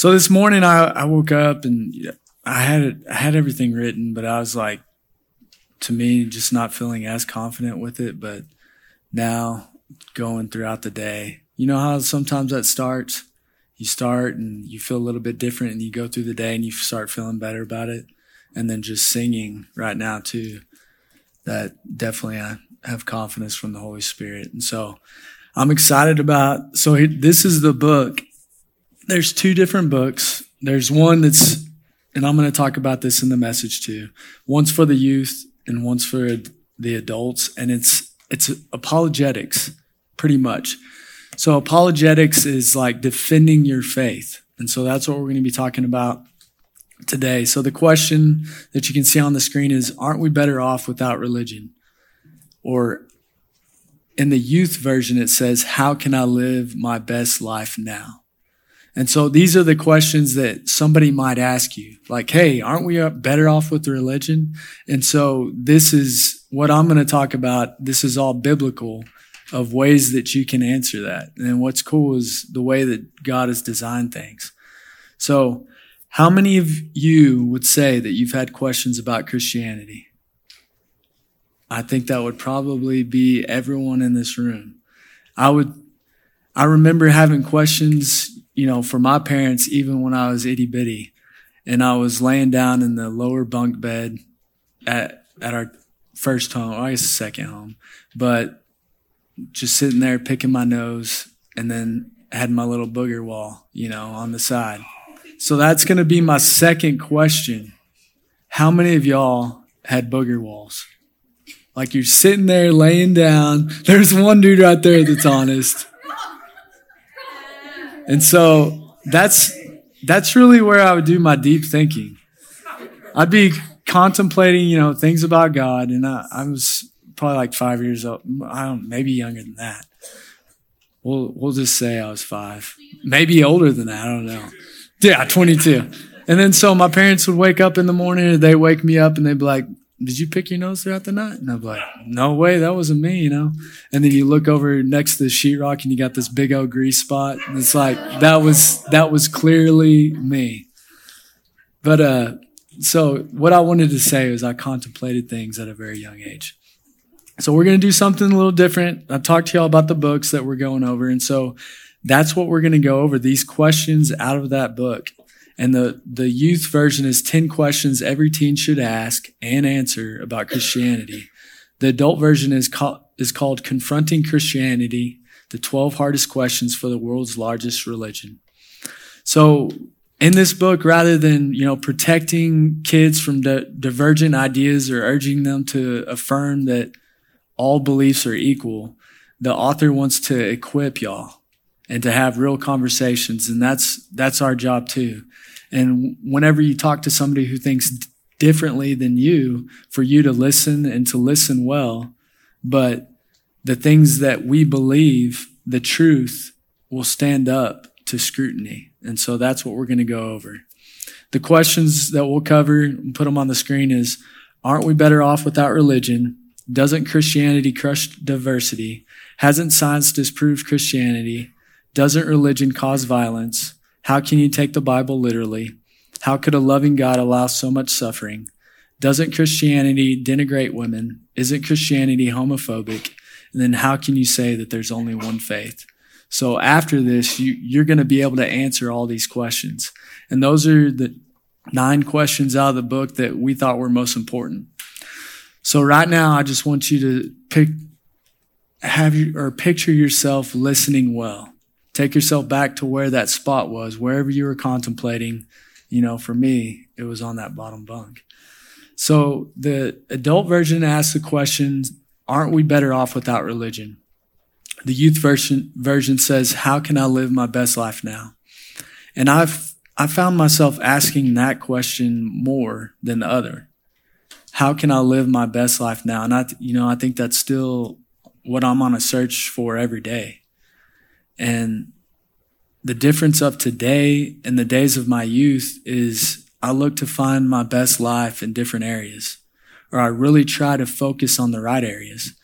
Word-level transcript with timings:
So 0.00 0.12
this 0.12 0.30
morning 0.30 0.64
I, 0.64 0.84
I 0.84 1.04
woke 1.04 1.30
up 1.30 1.66
and 1.66 1.92
I 2.42 2.62
had 2.62 2.80
it, 2.80 2.96
I 3.10 3.16
had 3.16 3.36
everything 3.36 3.74
written, 3.74 4.14
but 4.14 4.24
I 4.24 4.40
was 4.40 4.56
like, 4.56 4.80
to 5.80 5.92
me, 5.92 6.24
just 6.24 6.54
not 6.54 6.72
feeling 6.72 7.04
as 7.04 7.26
confident 7.26 7.76
with 7.76 8.00
it. 8.00 8.18
But 8.18 8.44
now 9.12 9.68
going 10.14 10.48
throughout 10.48 10.80
the 10.80 10.90
day, 10.90 11.42
you 11.54 11.66
know 11.66 11.78
how 11.78 11.98
sometimes 11.98 12.50
that 12.50 12.64
starts? 12.64 13.24
You 13.76 13.84
start 13.84 14.36
and 14.36 14.64
you 14.64 14.80
feel 14.80 14.96
a 14.96 15.04
little 15.04 15.20
bit 15.20 15.36
different 15.36 15.74
and 15.74 15.82
you 15.82 15.92
go 15.92 16.08
through 16.08 16.22
the 16.22 16.32
day 16.32 16.54
and 16.54 16.64
you 16.64 16.72
start 16.72 17.10
feeling 17.10 17.38
better 17.38 17.60
about 17.60 17.90
it. 17.90 18.06
And 18.56 18.70
then 18.70 18.80
just 18.80 19.06
singing 19.06 19.66
right 19.76 19.98
now 19.98 20.20
too, 20.20 20.62
that 21.44 21.72
definitely 21.94 22.40
I 22.40 22.56
have 22.84 23.04
confidence 23.04 23.54
from 23.54 23.74
the 23.74 23.80
Holy 23.80 24.00
Spirit. 24.00 24.50
And 24.50 24.62
so 24.62 24.96
I'm 25.54 25.70
excited 25.70 26.18
about, 26.18 26.74
so 26.78 26.96
this 27.06 27.44
is 27.44 27.60
the 27.60 27.74
book. 27.74 28.22
There's 29.10 29.32
two 29.32 29.54
different 29.54 29.90
books. 29.90 30.44
There's 30.62 30.88
one 30.88 31.20
that's, 31.20 31.64
and 32.14 32.24
I'm 32.24 32.36
going 32.36 32.48
to 32.48 32.56
talk 32.56 32.76
about 32.76 33.00
this 33.00 33.24
in 33.24 33.28
the 33.28 33.36
message 33.36 33.84
too. 33.84 34.10
One's 34.46 34.70
for 34.70 34.84
the 34.84 34.94
youth 34.94 35.44
and 35.66 35.84
one's 35.84 36.06
for 36.06 36.36
the 36.78 36.94
adults. 36.94 37.50
And 37.58 37.72
it's, 37.72 38.14
it's 38.30 38.52
apologetics 38.72 39.72
pretty 40.16 40.36
much. 40.36 40.76
So 41.36 41.56
apologetics 41.56 42.46
is 42.46 42.76
like 42.76 43.00
defending 43.00 43.64
your 43.64 43.82
faith. 43.82 44.42
And 44.60 44.70
so 44.70 44.84
that's 44.84 45.08
what 45.08 45.18
we're 45.18 45.24
going 45.24 45.34
to 45.34 45.42
be 45.42 45.50
talking 45.50 45.84
about 45.84 46.22
today. 47.08 47.44
So 47.44 47.62
the 47.62 47.72
question 47.72 48.44
that 48.72 48.88
you 48.88 48.94
can 48.94 49.04
see 49.04 49.18
on 49.18 49.32
the 49.32 49.40
screen 49.40 49.72
is, 49.72 49.92
aren't 49.98 50.20
we 50.20 50.28
better 50.28 50.60
off 50.60 50.86
without 50.86 51.18
religion? 51.18 51.74
Or 52.62 53.08
in 54.16 54.28
the 54.28 54.38
youth 54.38 54.76
version, 54.76 55.18
it 55.18 55.30
says, 55.30 55.64
how 55.64 55.94
can 55.94 56.14
I 56.14 56.22
live 56.22 56.76
my 56.76 56.98
best 56.98 57.40
life 57.40 57.76
now? 57.76 58.19
And 58.96 59.08
so 59.08 59.28
these 59.28 59.56
are 59.56 59.62
the 59.62 59.76
questions 59.76 60.34
that 60.34 60.68
somebody 60.68 61.10
might 61.10 61.38
ask 61.38 61.76
you. 61.76 61.96
Like, 62.08 62.30
hey, 62.30 62.60
aren't 62.60 62.86
we 62.86 63.08
better 63.10 63.48
off 63.48 63.70
with 63.70 63.84
the 63.84 63.92
religion? 63.92 64.54
And 64.88 65.04
so 65.04 65.52
this 65.54 65.92
is 65.92 66.44
what 66.50 66.70
I'm 66.70 66.86
going 66.86 66.98
to 66.98 67.04
talk 67.04 67.32
about. 67.32 67.82
This 67.82 68.02
is 68.02 68.18
all 68.18 68.34
biblical 68.34 69.04
of 69.52 69.72
ways 69.72 70.12
that 70.12 70.34
you 70.34 70.44
can 70.44 70.62
answer 70.62 71.00
that. 71.02 71.30
And 71.36 71.60
what's 71.60 71.82
cool 71.82 72.16
is 72.16 72.46
the 72.52 72.62
way 72.62 72.84
that 72.84 73.22
God 73.22 73.48
has 73.48 73.62
designed 73.62 74.12
things. 74.12 74.52
So, 75.18 75.66
how 76.14 76.28
many 76.28 76.58
of 76.58 76.68
you 76.92 77.44
would 77.46 77.64
say 77.64 78.00
that 78.00 78.12
you've 78.12 78.32
had 78.32 78.52
questions 78.52 78.98
about 78.98 79.28
Christianity? 79.28 80.08
I 81.70 81.82
think 81.82 82.08
that 82.08 82.22
would 82.22 82.38
probably 82.38 83.04
be 83.04 83.44
everyone 83.48 84.02
in 84.02 84.14
this 84.14 84.36
room. 84.36 84.80
I 85.36 85.50
would, 85.50 85.72
I 86.56 86.64
remember 86.64 87.08
having 87.08 87.44
questions, 87.44 88.39
you 88.54 88.66
know, 88.66 88.82
for 88.82 88.98
my 88.98 89.18
parents, 89.18 89.68
even 89.68 90.02
when 90.02 90.14
I 90.14 90.30
was 90.30 90.46
itty 90.46 90.66
bitty 90.66 91.12
and 91.66 91.82
I 91.82 91.96
was 91.96 92.20
laying 92.20 92.50
down 92.50 92.82
in 92.82 92.94
the 92.96 93.08
lower 93.08 93.44
bunk 93.44 93.80
bed 93.80 94.18
at, 94.86 95.24
at 95.40 95.54
our 95.54 95.72
first 96.14 96.52
home, 96.52 96.72
or 96.72 96.86
I 96.86 96.90
guess 96.90 97.02
second 97.02 97.46
home, 97.46 97.76
but 98.14 98.62
just 99.52 99.76
sitting 99.76 100.00
there 100.00 100.18
picking 100.18 100.52
my 100.52 100.64
nose 100.64 101.28
and 101.56 101.70
then 101.70 102.10
had 102.32 102.50
my 102.50 102.64
little 102.64 102.88
booger 102.88 103.24
wall, 103.24 103.66
you 103.72 103.88
know, 103.88 104.06
on 104.06 104.32
the 104.32 104.38
side. 104.38 104.80
So 105.38 105.56
that's 105.56 105.84
going 105.84 105.98
to 105.98 106.04
be 106.04 106.20
my 106.20 106.38
second 106.38 106.98
question. 106.98 107.72
How 108.48 108.70
many 108.70 108.94
of 108.96 109.06
y'all 109.06 109.64
had 109.84 110.10
booger 110.10 110.40
walls? 110.40 110.86
Like 111.74 111.94
you're 111.94 112.04
sitting 112.04 112.46
there 112.46 112.72
laying 112.72 113.14
down. 113.14 113.70
There's 113.86 114.12
one 114.12 114.40
dude 114.40 114.58
right 114.58 114.82
there 114.82 115.04
that's 115.04 115.24
honest. 115.24 115.86
And 118.10 118.24
so 118.24 118.96
that's 119.04 119.56
that's 120.02 120.34
really 120.34 120.60
where 120.60 120.80
I 120.80 120.94
would 120.94 121.04
do 121.04 121.20
my 121.20 121.36
deep 121.36 121.64
thinking. 121.64 122.18
I'd 123.14 123.30
be 123.30 123.52
contemplating, 123.86 124.66
you 124.66 124.78
know, 124.78 124.94
things 124.94 125.22
about 125.22 125.52
God, 125.52 125.90
and 125.90 126.04
I, 126.04 126.26
I 126.32 126.44
was 126.44 126.90
probably 127.14 127.36
like 127.36 127.54
five 127.54 127.80
years 127.80 128.04
old. 128.04 128.22
I 128.44 128.64
don't, 128.64 128.88
maybe 128.88 129.12
younger 129.12 129.42
than 129.42 129.54
that. 129.54 129.86
We'll 131.04 131.32
we'll 131.36 131.52
just 131.52 131.78
say 131.78 132.00
I 132.00 132.10
was 132.10 132.24
five, 132.24 132.74
maybe 133.04 133.44
older 133.44 133.70
than 133.70 133.86
that. 133.86 134.04
I 134.04 134.06
don't 134.06 134.26
know. 134.26 134.44
Yeah, 135.00 135.24
22. 135.24 135.88
And 136.26 136.38
then 136.38 136.52
so 136.52 136.74
my 136.74 136.88
parents 136.88 137.28
would 137.28 137.36
wake 137.36 137.60
up 137.60 137.78
in 137.78 137.86
the 137.86 137.92
morning 137.92 138.26
and 138.28 138.42
they 138.42 138.56
wake 138.56 138.82
me 138.82 138.98
up 138.98 139.18
and 139.18 139.24
they'd 139.24 139.38
be 139.38 139.44
like, 139.44 139.66
"Did 140.02 140.18
you 140.18 140.26
pick 140.26 140.50
your 140.50 140.58
nose 140.58 140.82
throughout 140.82 141.04
the 141.04 141.12
night?" 141.12 141.40
And 141.40 141.50
I'm 141.50 141.62
like, 141.62 141.82
"No 142.06 142.34
way, 142.34 142.58
that 142.58 142.74
wasn't 142.74 143.00
me," 143.00 143.18
you 143.18 143.30
know. 143.30 143.52
And 143.92 144.02
then 144.02 144.12
you 144.12 144.24
look 144.24 144.48
over 144.48 144.82
next 144.82 145.18
to 145.18 145.24
the 145.24 145.30
sheetrock 145.30 145.82
and 145.82 145.92
you 145.92 145.98
got 145.98 146.14
this 146.14 146.28
big 146.28 146.52
old 146.52 146.70
grease 146.70 147.00
spot, 147.00 147.38
and 147.46 147.58
it's 147.58 147.74
like 147.74 147.96
that 148.20 148.36
was 148.36 148.82
that 148.84 149.12
was 149.12 149.28
clearly 149.28 150.12
me. 150.14 150.66
But 151.82 152.00
uh, 152.00 152.34
so 152.80 153.18
what 153.30 153.52
I 153.52 153.60
wanted 153.60 153.90
to 153.90 153.98
say 153.98 154.28
is 154.28 154.42
I 154.42 154.54
contemplated 154.54 155.28
things 155.28 155.58
at 155.58 155.68
a 155.68 155.74
very 155.74 155.98
young 155.98 156.20
age. 156.20 156.56
So 157.38 157.52
we're 157.54 157.64
going 157.64 157.80
to 157.80 157.86
do 157.86 157.92
something 157.92 158.30
a 158.30 158.36
little 158.36 158.52
different. 158.52 159.10
I've 159.10 159.22
talked 159.22 159.48
to 159.48 159.58
y'all 159.58 159.66
about 159.66 159.88
the 159.88 159.94
books 159.94 160.30
that 160.30 160.44
we're 160.44 160.56
going 160.56 160.84
over. 160.84 161.08
And 161.08 161.22
so 161.22 161.56
that's 162.04 162.36
what 162.36 162.48
we're 162.48 162.60
going 162.60 162.72
to 162.72 162.78
go 162.78 163.00
over 163.00 163.18
these 163.18 163.44
questions 163.44 164.12
out 164.18 164.36
of 164.36 164.50
that 164.50 164.76
book. 164.76 165.10
And 165.60 165.74
the, 165.74 166.00
the 166.10 166.30
youth 166.30 166.68
version 166.68 167.04
is 167.04 167.20
10 167.20 167.50
questions 167.50 168.00
every 168.00 168.30
teen 168.30 168.56
should 168.56 168.78
ask 168.78 169.28
and 169.42 169.66
answer 169.66 170.18
about 170.18 170.48
Christianity. 170.48 171.28
The 171.80 171.88
adult 171.88 172.18
version 172.18 172.50
is 172.50 172.66
called, 172.66 173.02
is 173.18 173.30
called 173.30 173.62
Confronting 173.62 174.24
Christianity, 174.24 175.20
the 175.50 175.58
12 175.58 175.96
hardest 175.96 176.30
questions 176.30 176.74
for 176.74 176.88
the 176.88 176.96
world's 176.96 177.36
largest 177.36 177.86
religion. 177.86 178.40
So 179.22 179.68
in 180.18 180.32
this 180.32 180.54
book, 180.54 180.82
rather 180.82 181.18
than, 181.18 181.52
you 181.52 181.66
know, 181.66 181.76
protecting 181.76 182.80
kids 182.82 183.20
from 183.20 183.42
di- 183.42 183.66
divergent 183.78 184.34
ideas 184.34 184.90
or 184.90 185.02
urging 185.02 185.42
them 185.42 185.66
to 185.66 186.04
affirm 186.08 186.64
that 186.64 186.92
all 187.58 187.80
beliefs 187.80 188.26
are 188.26 188.32
equal, 188.32 188.96
the 189.38 189.54
author 189.54 189.92
wants 189.92 190.20
to 190.20 190.42
equip 190.42 191.02
y'all 191.02 191.42
and 191.86 192.02
to 192.02 192.12
have 192.12 192.38
real 192.38 192.56
conversations. 192.56 193.50
And 193.50 193.60
that's, 193.60 194.06
that's 194.08 194.40
our 194.40 194.54
job 194.54 194.88
too. 194.88 195.24
And 195.72 196.16
whenever 196.22 196.60
you 196.60 196.76
talk 196.76 197.02
to 197.02 197.10
somebody 197.10 197.46
who 197.46 197.56
thinks 197.56 197.90
differently 198.38 198.94
than 198.94 199.16
you, 199.16 199.68
for 199.90 200.02
you 200.02 200.22
to 200.22 200.32
listen 200.32 200.86
and 200.86 201.06
to 201.08 201.16
listen 201.16 201.64
well, 201.64 202.14
but 202.64 203.10
the 203.62 203.76
things 203.76 204.18
that 204.20 204.44
we 204.44 204.64
believe, 204.64 205.48
the 205.66 205.80
truth 205.80 206.52
will 206.90 207.04
stand 207.04 207.48
up 207.48 207.86
to 208.06 208.18
scrutiny. 208.18 208.90
And 209.02 209.18
so 209.18 209.36
that's 209.36 209.64
what 209.64 209.76
we're 209.76 209.86
going 209.86 209.98
to 209.98 210.04
go 210.04 210.30
over. 210.30 210.60
The 211.30 211.40
questions 211.40 212.10
that 212.10 212.26
we'll 212.26 212.40
cover 212.40 212.82
and 212.82 213.14
put 213.14 213.24
them 213.24 213.38
on 213.38 213.46
the 213.46 213.54
screen 213.54 213.90
is, 213.90 214.18
aren't 214.64 214.86
we 214.86 214.94
better 214.94 215.22
off 215.22 215.44
without 215.44 215.70
religion? 215.70 216.36
Doesn't 216.70 217.04
Christianity 217.04 217.72
crush 217.72 218.08
diversity? 218.16 219.06
Hasn't 219.38 219.72
science 219.72 220.12
disproved 220.12 220.66
Christianity? 220.66 221.50
Doesn't 221.94 222.26
religion 222.26 222.72
cause 222.72 223.04
violence? 223.04 223.74
How 224.02 224.20
can 224.20 224.38
you 224.38 224.48
take 224.48 224.72
the 224.72 224.80
Bible 224.80 225.20
literally? 225.20 225.70
How 226.22 226.36
could 226.36 226.54
a 226.54 226.58
loving 226.58 226.96
God 226.96 227.18
allow 227.18 227.46
so 227.46 227.70
much 227.70 227.90
suffering? 227.90 228.48
Doesn't 228.98 229.34
Christianity 229.34 230.22
denigrate 230.22 230.74
women? 230.74 231.26
Isn't 231.34 231.64
Christianity 231.64 232.26
homophobic? 232.26 233.12
And 233.52 233.62
then 233.62 233.72
how 233.74 233.96
can 233.96 234.16
you 234.16 234.24
say 234.24 234.54
that 234.54 234.70
there's 234.70 234.92
only 234.92 235.14
one 235.14 235.38
faith? 235.38 235.86
So 236.28 236.60
after 236.60 237.00
this, 237.00 237.40
you, 237.40 237.56
you're 237.60 237.84
going 237.84 237.98
to 237.98 238.04
be 238.04 238.22
able 238.22 238.36
to 238.36 238.46
answer 238.46 238.90
all 238.90 239.06
these 239.06 239.26
questions. 239.26 239.90
And 240.30 240.42
those 240.42 240.66
are 240.66 240.92
the 240.92 241.18
nine 241.72 242.04
questions 242.04 242.54
out 242.54 242.70
of 242.70 242.74
the 242.76 242.82
book 242.82 243.16
that 243.16 243.36
we 243.36 243.54
thought 243.54 243.78
were 243.78 243.88
most 243.88 244.16
important. 244.16 244.66
So 245.62 245.82
right 245.82 246.08
now, 246.08 246.36
I 246.36 246.42
just 246.42 246.64
want 246.64 246.90
you 246.90 247.00
to 247.00 247.34
pick, 247.50 247.68
have 248.82 249.14
you, 249.14 249.36
or 249.36 249.50
picture 249.50 249.92
yourself 249.92 250.54
listening 250.54 251.14
well. 251.14 251.49
Take 252.00 252.14
yourself 252.14 252.48
back 252.48 252.76
to 252.76 252.86
where 252.86 253.10
that 253.10 253.28
spot 253.28 253.68
was, 253.68 253.98
wherever 253.98 254.30
you 254.30 254.46
were 254.46 254.54
contemplating. 254.54 255.44
You 255.90 256.00
know, 256.00 256.16
for 256.16 256.32
me, 256.32 256.86
it 256.96 257.02
was 257.02 257.20
on 257.20 257.36
that 257.36 257.54
bottom 257.54 257.84
bunk. 257.84 258.24
So 258.96 259.50
the 259.54 260.00
adult 260.08 260.46
version 260.46 260.82
asks 260.82 261.12
the 261.12 261.20
question, 261.20 261.82
aren't 262.26 262.54
we 262.54 262.62
better 262.62 262.94
off 262.94 263.14
without 263.14 263.44
religion? 263.44 263.98
The 264.82 264.94
youth 264.94 265.18
version, 265.18 265.72
version 265.76 266.16
says, 266.16 266.54
how 266.54 266.80
can 266.80 266.96
I 266.96 267.04
live 267.04 267.32
my 267.32 267.44
best 267.44 267.76
life 267.76 268.02
now? 268.02 268.32
And 269.14 269.28
I've, 269.28 269.74
I 269.98 270.06
found 270.06 270.38
myself 270.38 270.80
asking 270.80 271.34
that 271.34 271.60
question 271.60 272.24
more 272.24 272.94
than 273.02 273.18
the 273.18 273.28
other 273.28 273.68
how 274.52 274.72
can 274.72 274.90
I 274.90 275.00
live 275.00 275.28
my 275.28 275.44
best 275.44 275.80
life 275.82 276.06
now? 276.06 276.24
And 276.24 276.32
I, 276.32 276.46
you 276.58 276.72
know, 276.72 276.88
I 276.88 276.94
think 276.94 277.16
that's 277.16 277.36
still 277.36 277.98
what 278.42 278.64
I'm 278.64 278.80
on 278.80 278.94
a 278.94 279.00
search 279.00 279.50
for 279.50 279.76
every 279.76 280.00
day. 280.00 280.40
And 281.40 281.92
the 282.82 282.94
difference 282.94 283.40
of 283.40 283.58
today 283.58 284.36
and 284.44 284.58
the 284.58 284.64
days 284.64 284.96
of 284.96 285.08
my 285.08 285.22
youth 285.22 285.78
is 285.84 286.48
I 286.62 286.72
look 286.72 286.96
to 286.96 287.06
find 287.06 287.48
my 287.48 287.62
best 287.62 288.00
life 288.00 288.42
in 288.42 288.52
different 288.52 288.84
areas, 288.84 289.38
or 289.92 290.00
I 290.00 290.06
really 290.06 290.44
try 290.44 290.76
to 290.76 290.86
focus 290.86 291.38
on 291.38 291.50
the 291.50 291.60
right 291.60 291.84
areas. 291.84 292.34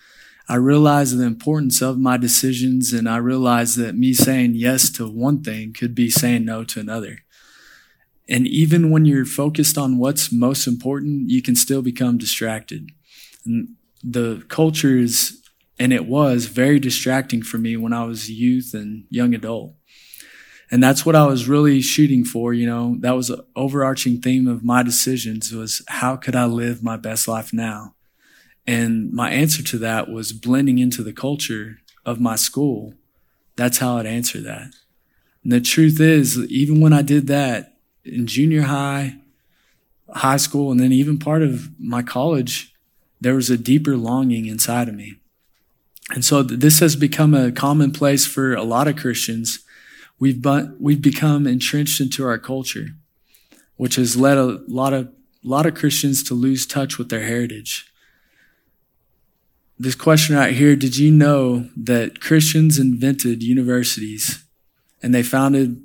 I 0.48 0.56
realize 0.56 1.16
the 1.16 1.24
importance 1.24 1.82
of 1.82 1.98
my 1.98 2.16
decisions 2.16 2.92
and 2.92 3.08
I 3.08 3.16
realize 3.16 3.76
that 3.76 3.96
me 3.96 4.12
saying 4.12 4.54
yes 4.54 4.90
to 4.90 5.08
one 5.08 5.42
thing 5.42 5.72
could 5.72 5.94
be 5.94 6.08
saying 6.08 6.44
no 6.44 6.64
to 6.64 6.80
another. 6.80 7.18
And 8.28 8.46
even 8.46 8.90
when 8.90 9.04
you're 9.04 9.24
focused 9.24 9.78
on 9.78 9.98
what's 9.98 10.32
most 10.32 10.66
important, 10.66 11.30
you 11.30 11.42
can 11.42 11.56
still 11.56 11.82
become 11.82 12.18
distracted. 12.18 12.90
And 13.44 13.76
the 14.02 14.44
culture 14.48 14.98
is, 14.98 15.42
and 15.78 15.92
it 15.92 16.06
was 16.06 16.46
very 16.46 16.78
distracting 16.78 17.42
for 17.42 17.58
me 17.58 17.76
when 17.76 17.92
I 17.92 18.04
was 18.04 18.30
youth 18.30 18.72
and 18.74 19.04
young 19.10 19.34
adult. 19.34 19.75
And 20.70 20.82
that's 20.82 21.06
what 21.06 21.14
I 21.14 21.26
was 21.26 21.48
really 21.48 21.80
shooting 21.80 22.24
for. 22.24 22.52
You 22.52 22.66
know, 22.66 22.96
that 23.00 23.14
was 23.14 23.30
an 23.30 23.40
overarching 23.54 24.20
theme 24.20 24.48
of 24.48 24.64
my 24.64 24.82
decisions 24.82 25.52
was 25.52 25.82
how 25.88 26.16
could 26.16 26.34
I 26.34 26.46
live 26.46 26.82
my 26.82 26.96
best 26.96 27.28
life 27.28 27.52
now? 27.52 27.94
And 28.66 29.12
my 29.12 29.30
answer 29.30 29.62
to 29.62 29.78
that 29.78 30.10
was 30.10 30.32
blending 30.32 30.78
into 30.78 31.02
the 31.02 31.12
culture 31.12 31.78
of 32.04 32.20
my 32.20 32.34
school. 32.34 32.94
That's 33.54 33.78
how 33.78 33.96
I'd 33.96 34.06
answer 34.06 34.40
that. 34.40 34.72
And 35.44 35.52
the 35.52 35.60
truth 35.60 36.00
is, 36.00 36.38
even 36.50 36.80
when 36.80 36.92
I 36.92 37.02
did 37.02 37.28
that 37.28 37.76
in 38.04 38.26
junior 38.26 38.62
high, 38.62 39.18
high 40.12 40.36
school, 40.36 40.72
and 40.72 40.80
then 40.80 40.92
even 40.92 41.18
part 41.18 41.42
of 41.42 41.68
my 41.78 42.02
college, 42.02 42.74
there 43.20 43.34
was 43.34 43.50
a 43.50 43.56
deeper 43.56 43.96
longing 43.96 44.46
inside 44.46 44.88
of 44.88 44.94
me. 44.94 45.14
And 46.10 46.24
so 46.24 46.42
this 46.42 46.80
has 46.80 46.94
become 46.96 47.34
a 47.34 47.50
commonplace 47.50 48.26
for 48.26 48.54
a 48.54 48.62
lot 48.62 48.88
of 48.88 48.96
Christians. 48.96 49.60
We've, 50.18 50.40
but, 50.40 50.80
we've 50.80 51.02
become 51.02 51.46
entrenched 51.46 52.00
into 52.00 52.24
our 52.24 52.38
culture, 52.38 52.88
which 53.76 53.96
has 53.96 54.16
led 54.16 54.38
a 54.38 54.60
lot 54.66 54.92
of, 54.92 55.06
a 55.06 55.48
lot 55.48 55.66
of 55.66 55.74
Christians 55.74 56.22
to 56.24 56.34
lose 56.34 56.66
touch 56.66 56.98
with 56.98 57.10
their 57.10 57.24
heritage 57.24 57.92
this 59.78 59.94
question 59.94 60.36
right 60.36 60.54
here 60.54 60.76
Did 60.76 60.96
you 60.96 61.10
know 61.10 61.68
that 61.76 62.20
Christians 62.20 62.78
invented 62.78 63.42
universities 63.42 64.44
and 65.02 65.14
they 65.14 65.22
founded 65.22 65.82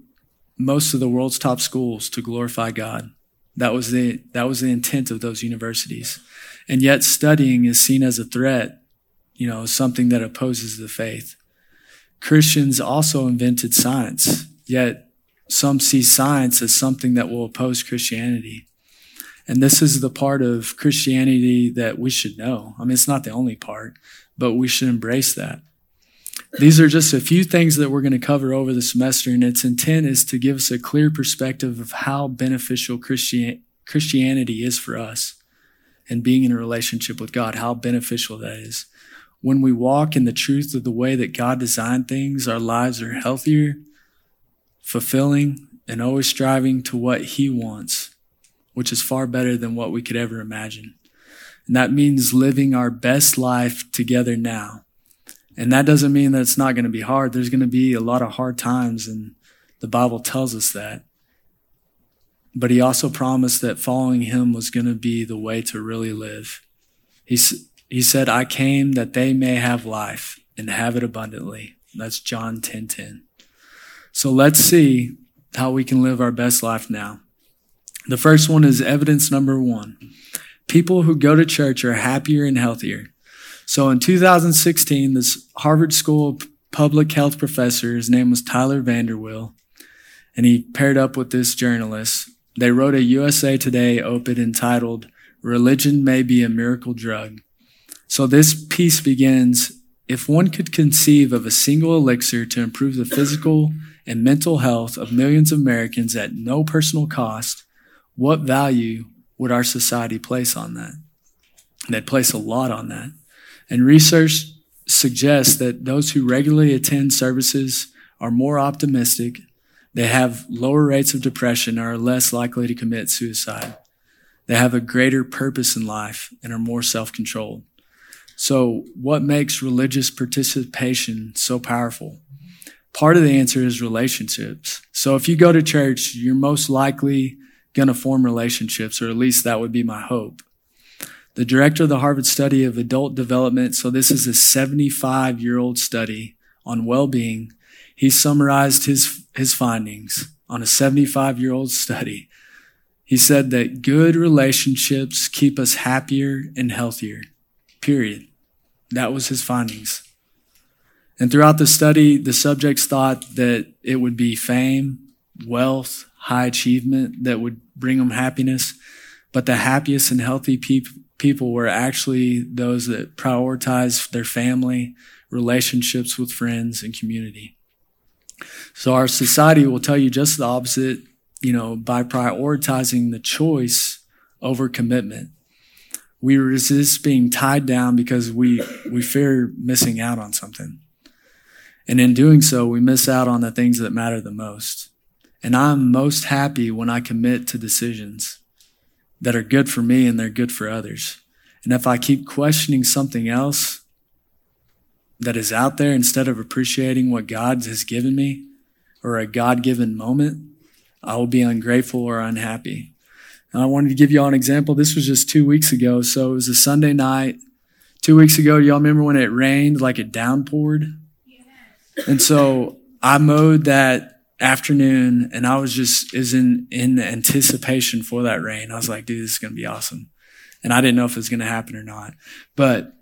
most 0.58 0.94
of 0.94 1.00
the 1.00 1.10
world's 1.10 1.40
top 1.40 1.60
schools 1.60 2.10
to 2.12 2.22
glorify 2.22 2.72
God? 2.72 3.12
That 3.58 3.74
was 3.74 3.92
the, 3.92 4.24
that 4.34 4.48
was 4.48 4.62
the 4.62 4.72
intent 4.72 5.12
of 5.12 5.20
those 5.20 5.44
universities. 5.44 6.20
And 6.70 6.82
yet 6.82 7.04
studying 7.04 7.66
is 7.66 7.86
seen 7.86 8.02
as 8.02 8.18
a 8.18 8.24
threat, 8.24 8.82
you 9.34 9.48
know, 9.48 9.66
something 9.66 10.10
that 10.10 10.24
opposes 10.24 10.78
the 10.78 10.88
faith. 10.88 11.36
Christians 12.22 12.80
also 12.80 13.28
invented 13.28 13.74
science, 13.74 14.46
yet 14.66 15.10
some 15.50 15.80
see 15.80 16.02
science 16.02 16.62
as 16.62 16.74
something 16.74 17.16
that 17.16 17.30
will 17.30 17.44
oppose 17.44 17.84
Christianity. 17.84 18.68
And 19.48 19.62
this 19.62 19.82
is 19.82 20.00
the 20.00 20.10
part 20.10 20.42
of 20.42 20.78
Christianity 20.78 21.70
that 21.72 22.00
we 22.00 22.10
should 22.10 22.38
know. 22.38 22.76
I 22.80 22.84
mean, 22.84 22.92
it's 22.92 23.08
not 23.08 23.24
the 23.24 23.32
only 23.32 23.56
part, 23.56 23.98
but 24.38 24.54
we 24.54 24.68
should 24.68 24.88
embrace 24.88 25.34
that. 25.36 25.62
These 26.60 26.80
are 26.80 26.88
just 26.88 27.14
a 27.14 27.20
few 27.20 27.44
things 27.44 27.76
that 27.78 27.90
we're 27.90 28.02
going 28.02 28.12
to 28.12 28.20
cover 28.20 28.54
over 28.54 28.74
the 28.74 28.82
semester, 28.82 29.32
and 29.32 29.44
its 29.44 29.64
intent 29.64 30.06
is 30.06 30.24
to 30.26 30.38
give 30.38 30.58
us 30.58 30.72
a 30.72 30.80
clear 30.80 31.10
perspective 31.10 31.80
of 31.80 31.92
how 31.92 32.28
beneficial 32.28 32.98
Christian, 32.98 33.64
Christianity 33.86 34.64
is 34.64 34.78
for 34.78 34.98
us 34.98 35.36
and 36.10 36.24
being 36.24 36.44
in 36.44 36.52
a 36.52 36.58
relationship 36.58 37.22
with 37.22 37.32
God, 37.32 37.56
how 37.56 37.74
beneficial 37.74 38.38
that 38.40 38.58
is. 38.58 38.86
When 39.42 39.62
we 39.62 39.72
walk 39.72 40.16
in 40.16 40.26
the 40.26 40.32
truth 40.32 40.74
of 40.76 40.84
the 40.84 40.92
way 40.92 41.16
that 41.16 41.36
God 41.36 41.60
designed 41.60 42.08
things, 42.08 42.48
our 42.48 42.60
lives 42.60 43.02
are 43.02 43.14
healthier, 43.14 43.76
fulfilling, 44.82 45.68
and 45.88 46.02
always 46.02 46.28
striving 46.28 46.84
to 46.84 46.98
what 46.98 47.22
He 47.22 47.50
wants 47.50 48.12
which 48.74 48.92
is 48.92 49.02
far 49.02 49.28
better 49.28 49.58
than 49.58 49.76
what 49.76 49.92
we 49.92 50.02
could 50.02 50.16
ever 50.16 50.40
imagine. 50.40 50.96
And 51.68 51.76
that 51.76 51.92
means 51.92 52.34
living 52.34 52.74
our 52.74 52.90
best 52.90 53.38
life 53.38 53.92
together 53.92 54.36
now. 54.36 54.86
And 55.58 55.72
that 55.72 55.86
doesn't 55.86 56.14
mean 56.14 56.32
that 56.32 56.42
it's 56.42 56.58
not 56.58 56.76
going 56.76 56.86
to 56.86 56.90
be 56.90 57.02
hard. 57.02 57.34
There's 57.34 57.50
going 57.50 57.62
to 57.62 57.68
be 57.68 57.94
a 57.94 58.00
lot 58.00 58.22
of 58.22 58.32
hard 58.32 58.58
times, 58.58 59.08
and 59.08 59.36
the 59.80 59.88
Bible 59.88 60.20
tells 60.20 60.56
us 60.56 60.72
that. 60.72 61.04
But 62.56 62.72
he 62.72 62.82
also 62.82 63.10
promised 63.10 63.62
that 63.62 63.80
following 63.80 64.22
him 64.22 64.54
was 64.54 64.70
going 64.70 64.86
to 64.86 64.96
be 64.96 65.24
the 65.24 65.38
way 65.38 65.62
to 65.64 65.82
really 65.82 66.14
live. 66.14 66.62
He, 67.26 67.38
he 67.92 68.02
said, 68.02 68.30
I 68.30 68.46
came 68.46 68.94
that 68.94 69.12
they 69.12 69.34
may 69.34 69.56
have 69.56 69.86
life 69.86 70.40
and 70.58 70.70
have 70.70 70.96
it 70.96 71.04
abundantly. 71.04 71.76
That's 71.94 72.22
John 72.22 72.62
10 72.62 72.88
10. 72.88 73.26
So 74.14 74.32
let's 74.32 74.60
see 74.62 75.18
how 75.56 75.72
we 75.72 75.84
can 75.84 76.02
live 76.02 76.22
our 76.22 76.32
best 76.32 76.64
life 76.64 76.90
now. 76.90 77.20
The 78.08 78.16
first 78.16 78.48
one 78.48 78.64
is 78.64 78.82
evidence 78.82 79.30
number 79.30 79.62
one. 79.62 79.98
People 80.70 81.02
who 81.02 81.18
go 81.18 81.36
to 81.36 81.46
church 81.46 81.84
are 81.84 81.96
happier 81.96 82.46
and 82.46 82.58
healthier. 82.58 83.08
So 83.66 83.90
in 83.90 84.00
2016, 84.00 85.14
this 85.14 85.50
Harvard 85.58 85.92
School 85.92 86.30
of 86.30 86.48
public 86.72 87.12
health 87.12 87.38
professor, 87.38 87.98
his 87.98 88.10
name 88.10 88.30
was 88.30 88.42
Tyler 88.42 88.82
VanderWeele, 88.82 89.54
and 90.38 90.46
he 90.46 90.64
paired 90.74 90.98
up 90.98 91.18
with 91.18 91.32
this 91.32 91.56
journalist. 91.56 92.30
They 92.58 92.72
wrote 92.72 92.96
a 92.96 93.02
USA 93.02 93.58
Today 93.58 94.02
op-ed 94.02 94.40
entitled, 94.40 95.08
Religion 95.42 96.06
May 96.06 96.24
Be 96.24 96.42
a 96.42 96.48
Miracle 96.48 96.94
Drug. 96.94 97.42
So 98.12 98.28
this 98.28 98.66
piece 98.66 99.00
begins, 99.00 99.72
if 100.06 100.28
one 100.28 100.50
could 100.50 100.74
conceive 100.74 101.32
of 101.32 101.46
a 101.46 101.50
single 101.50 101.96
elixir 101.96 102.46
to 102.46 102.62
improve 102.62 102.98
the 102.98 103.06
physical 103.06 103.72
and 104.06 104.22
mental 104.22 104.58
health 104.58 104.98
of 104.98 105.14
millions 105.14 105.54
of 105.54 105.60
Americans 105.60 106.14
at 106.14 106.34
no 106.34 106.66
personal 106.66 107.08
cost, 107.08 107.64
what 108.18 108.42
value 108.42 109.06
would 109.38 109.50
our 109.50 109.64
society 109.64 110.20
place 110.20 110.58
on 110.58 110.74
that? 110.74 110.92
They'd 111.88 112.06
place 112.06 112.34
a 112.34 112.38
lot 112.38 112.70
on 112.70 112.90
that. 112.90 113.14
And 113.70 113.86
research 113.86 114.44
suggests 114.86 115.56
that 115.56 115.86
those 115.86 116.12
who 116.12 116.28
regularly 116.28 116.74
attend 116.74 117.14
services 117.14 117.94
are 118.20 118.30
more 118.30 118.60
optimistic, 118.60 119.38
they 119.94 120.08
have 120.08 120.46
lower 120.50 120.84
rates 120.84 121.14
of 121.14 121.22
depression, 121.22 121.80
are 121.80 121.98
less 121.98 122.34
likely 122.34 122.68
to 122.68 122.76
commit 122.76 123.10
suicide. 123.10 123.78
They 124.48 124.56
have 124.56 124.74
a 124.74 124.82
greater 124.82 125.24
purpose 125.24 125.78
in 125.78 125.86
life 125.88 126.34
and 126.44 126.52
are 126.52 126.60
more 126.60 126.84
self 126.84 127.14
controlled. 127.14 127.64
So, 128.42 128.86
what 128.96 129.22
makes 129.22 129.62
religious 129.62 130.10
participation 130.10 131.34
so 131.36 131.60
powerful? 131.60 132.22
Part 132.92 133.16
of 133.16 133.22
the 133.22 133.38
answer 133.38 133.60
is 133.60 133.84
relationships. 133.84 134.82
So, 134.92 135.16
if 135.16 135.30
you 135.30 135.36
go 135.36 135.52
to 135.52 135.62
church, 135.62 136.16
you're 136.16 136.34
most 136.34 136.68
likely 136.68 137.38
going 137.76 137.88
to 137.88 137.94
form 137.94 138.26
relationships, 138.26 139.00
or 139.00 139.12
at 139.12 139.16
least 139.16 139.44
that 139.44 139.60
would 139.60 139.72
be 139.72 139.84
my 139.84 140.02
hope. 140.02 140.42
The 141.36 141.46
director 141.46 141.84
of 141.84 141.90
the 141.90 142.00
Harvard 142.00 142.26
Study 142.26 142.64
of 142.64 142.80
Adult 142.80 143.14
Development, 143.14 143.76
so 143.76 143.92
this 143.92 144.10
is 144.10 144.26
a 144.26 144.34
75 144.34 145.40
year 145.40 145.60
old 145.60 145.78
study 145.78 146.36
on 146.66 146.88
well 146.88 147.06
being. 147.06 147.52
He 147.96 148.10
summarized 148.10 148.88
his, 148.88 149.24
his 149.36 149.54
findings 149.54 150.36
on 150.50 150.64
a 150.64 150.66
75 150.66 151.40
year 151.40 151.54
old 151.54 151.70
study. 151.70 152.28
He 153.04 153.18
said 153.18 153.52
that 153.52 153.84
good 153.84 154.16
relationships 154.16 155.28
keep 155.28 155.60
us 155.60 155.76
happier 155.76 156.46
and 156.58 156.72
healthier, 156.72 157.22
period. 157.82 158.30
That 158.92 159.14
was 159.14 159.28
his 159.28 159.44
findings. 159.44 160.04
And 161.20 161.32
throughout 161.32 161.58
the 161.58 161.68
study, 161.68 162.18
the 162.18 162.34
subjects 162.34 162.86
thought 162.86 163.36
that 163.36 163.68
it 163.84 163.98
would 163.98 164.18
be 164.18 164.36
fame, 164.36 165.14
wealth, 165.48 166.06
high 166.18 166.48
achievement 166.48 167.24
that 167.24 167.40
would 167.40 167.62
bring 167.76 167.98
them 167.98 168.12
happiness. 168.12 168.74
But 169.32 169.46
the 169.46 169.58
happiest 169.58 170.12
and 170.12 170.20
healthy 170.20 170.58
pe- 170.58 170.82
people 171.18 171.54
were 171.54 171.68
actually 171.68 172.42
those 172.42 172.88
that 172.88 173.16
prioritize 173.18 174.10
their 174.10 174.24
family, 174.24 174.96
relationships 175.30 176.18
with 176.18 176.32
friends, 176.32 176.84
and 176.84 176.98
community. 176.98 177.58
So 178.74 178.96
our 178.96 179.08
society 179.08 179.66
will 179.68 179.80
tell 179.80 179.98
you 179.98 180.10
just 180.10 180.38
the 180.38 180.46
opposite, 180.46 181.00
you 181.42 181.54
know, 181.54 181.76
by 181.76 182.04
prioritizing 182.04 183.12
the 183.12 183.20
choice 183.20 184.00
over 184.42 184.68
commitment. 184.68 185.30
We 186.22 186.38
resist 186.38 187.04
being 187.04 187.30
tied 187.30 187.66
down 187.66 187.96
because 187.96 188.32
we, 188.32 188.64
we 188.90 189.02
fear 189.02 189.52
missing 189.58 190.00
out 190.00 190.20
on 190.20 190.34
something. 190.34 190.80
And 191.88 192.00
in 192.00 192.14
doing 192.14 192.42
so, 192.42 192.68
we 192.68 192.80
miss 192.80 193.10
out 193.10 193.28
on 193.28 193.42
the 193.42 193.52
things 193.52 193.80
that 193.80 193.92
matter 193.92 194.22
the 194.22 194.32
most. 194.32 194.90
And 195.44 195.56
I'm 195.56 195.92
most 195.92 196.26
happy 196.26 196.70
when 196.70 196.90
I 196.90 197.00
commit 197.00 197.48
to 197.48 197.58
decisions 197.58 198.40
that 199.20 199.36
are 199.36 199.44
good 199.44 199.70
for 199.70 199.82
me 199.82 200.08
and 200.08 200.20
they're 200.20 200.30
good 200.30 200.52
for 200.52 200.70
others. 200.70 201.20
And 201.64 201.74
if 201.74 201.86
I 201.86 201.98
keep 201.98 202.28
questioning 202.28 202.84
something 202.84 203.28
else 203.28 203.82
that 205.20 205.38
is 205.38 205.54
out 205.54 205.78
there 205.78 205.92
instead 205.92 206.28
of 206.28 206.40
appreciating 206.40 207.12
what 207.12 207.28
God 207.28 207.66
has 207.66 207.84
given 207.84 208.16
me 208.16 208.48
or 209.04 209.18
a 209.18 209.28
God 209.28 209.62
given 209.62 209.96
moment, 209.96 210.48
I 211.04 211.16
will 211.16 211.28
be 211.28 211.42
ungrateful 211.42 212.02
or 212.02 212.20
unhappy. 212.20 212.91
And 213.54 213.62
I 213.62 213.66
wanted 213.66 213.90
to 213.90 213.96
give 213.96 214.12
you 214.12 214.22
all 214.22 214.28
an 214.28 214.34
example. 214.34 214.76
This 214.76 214.96
was 214.96 215.06
just 215.06 215.30
two 215.30 215.46
weeks 215.46 215.72
ago. 215.72 216.02
So 216.02 216.32
it 216.32 216.36
was 216.36 216.48
a 216.48 216.56
Sunday 216.56 216.94
night. 216.94 217.38
Two 218.02 218.16
weeks 218.16 218.38
ago, 218.40 218.58
y'all 218.58 218.78
remember 218.78 219.04
when 219.04 219.18
it 219.18 219.32
rained 219.32 219.80
like 219.80 220.00
it 220.00 220.12
downpoured? 220.12 220.98
Yes. 221.28 222.08
And 222.08 222.22
so 222.22 222.80
I 223.02 223.18
mowed 223.18 223.66
that 223.66 224.22
afternoon 224.40 225.30
and 225.34 225.46
I 225.46 225.58
was 225.58 225.74
just 225.74 226.14
is 226.16 226.34
in 226.34 226.68
in 226.72 227.00
anticipation 227.00 228.02
for 228.02 228.24
that 228.24 228.42
rain. 228.42 228.72
I 228.72 228.76
was 228.76 228.90
like, 228.90 229.06
dude, 229.06 229.24
this 229.24 229.34
is 229.34 229.38
gonna 229.38 229.54
be 229.54 229.66
awesome. 229.66 230.10
And 230.64 230.74
I 230.74 230.82
didn't 230.82 230.96
know 230.96 231.06
if 231.06 231.12
it 231.12 231.18
was 231.18 231.30
gonna 231.30 231.46
happen 231.46 231.76
or 231.76 231.84
not. 231.84 232.14
But 232.56 232.94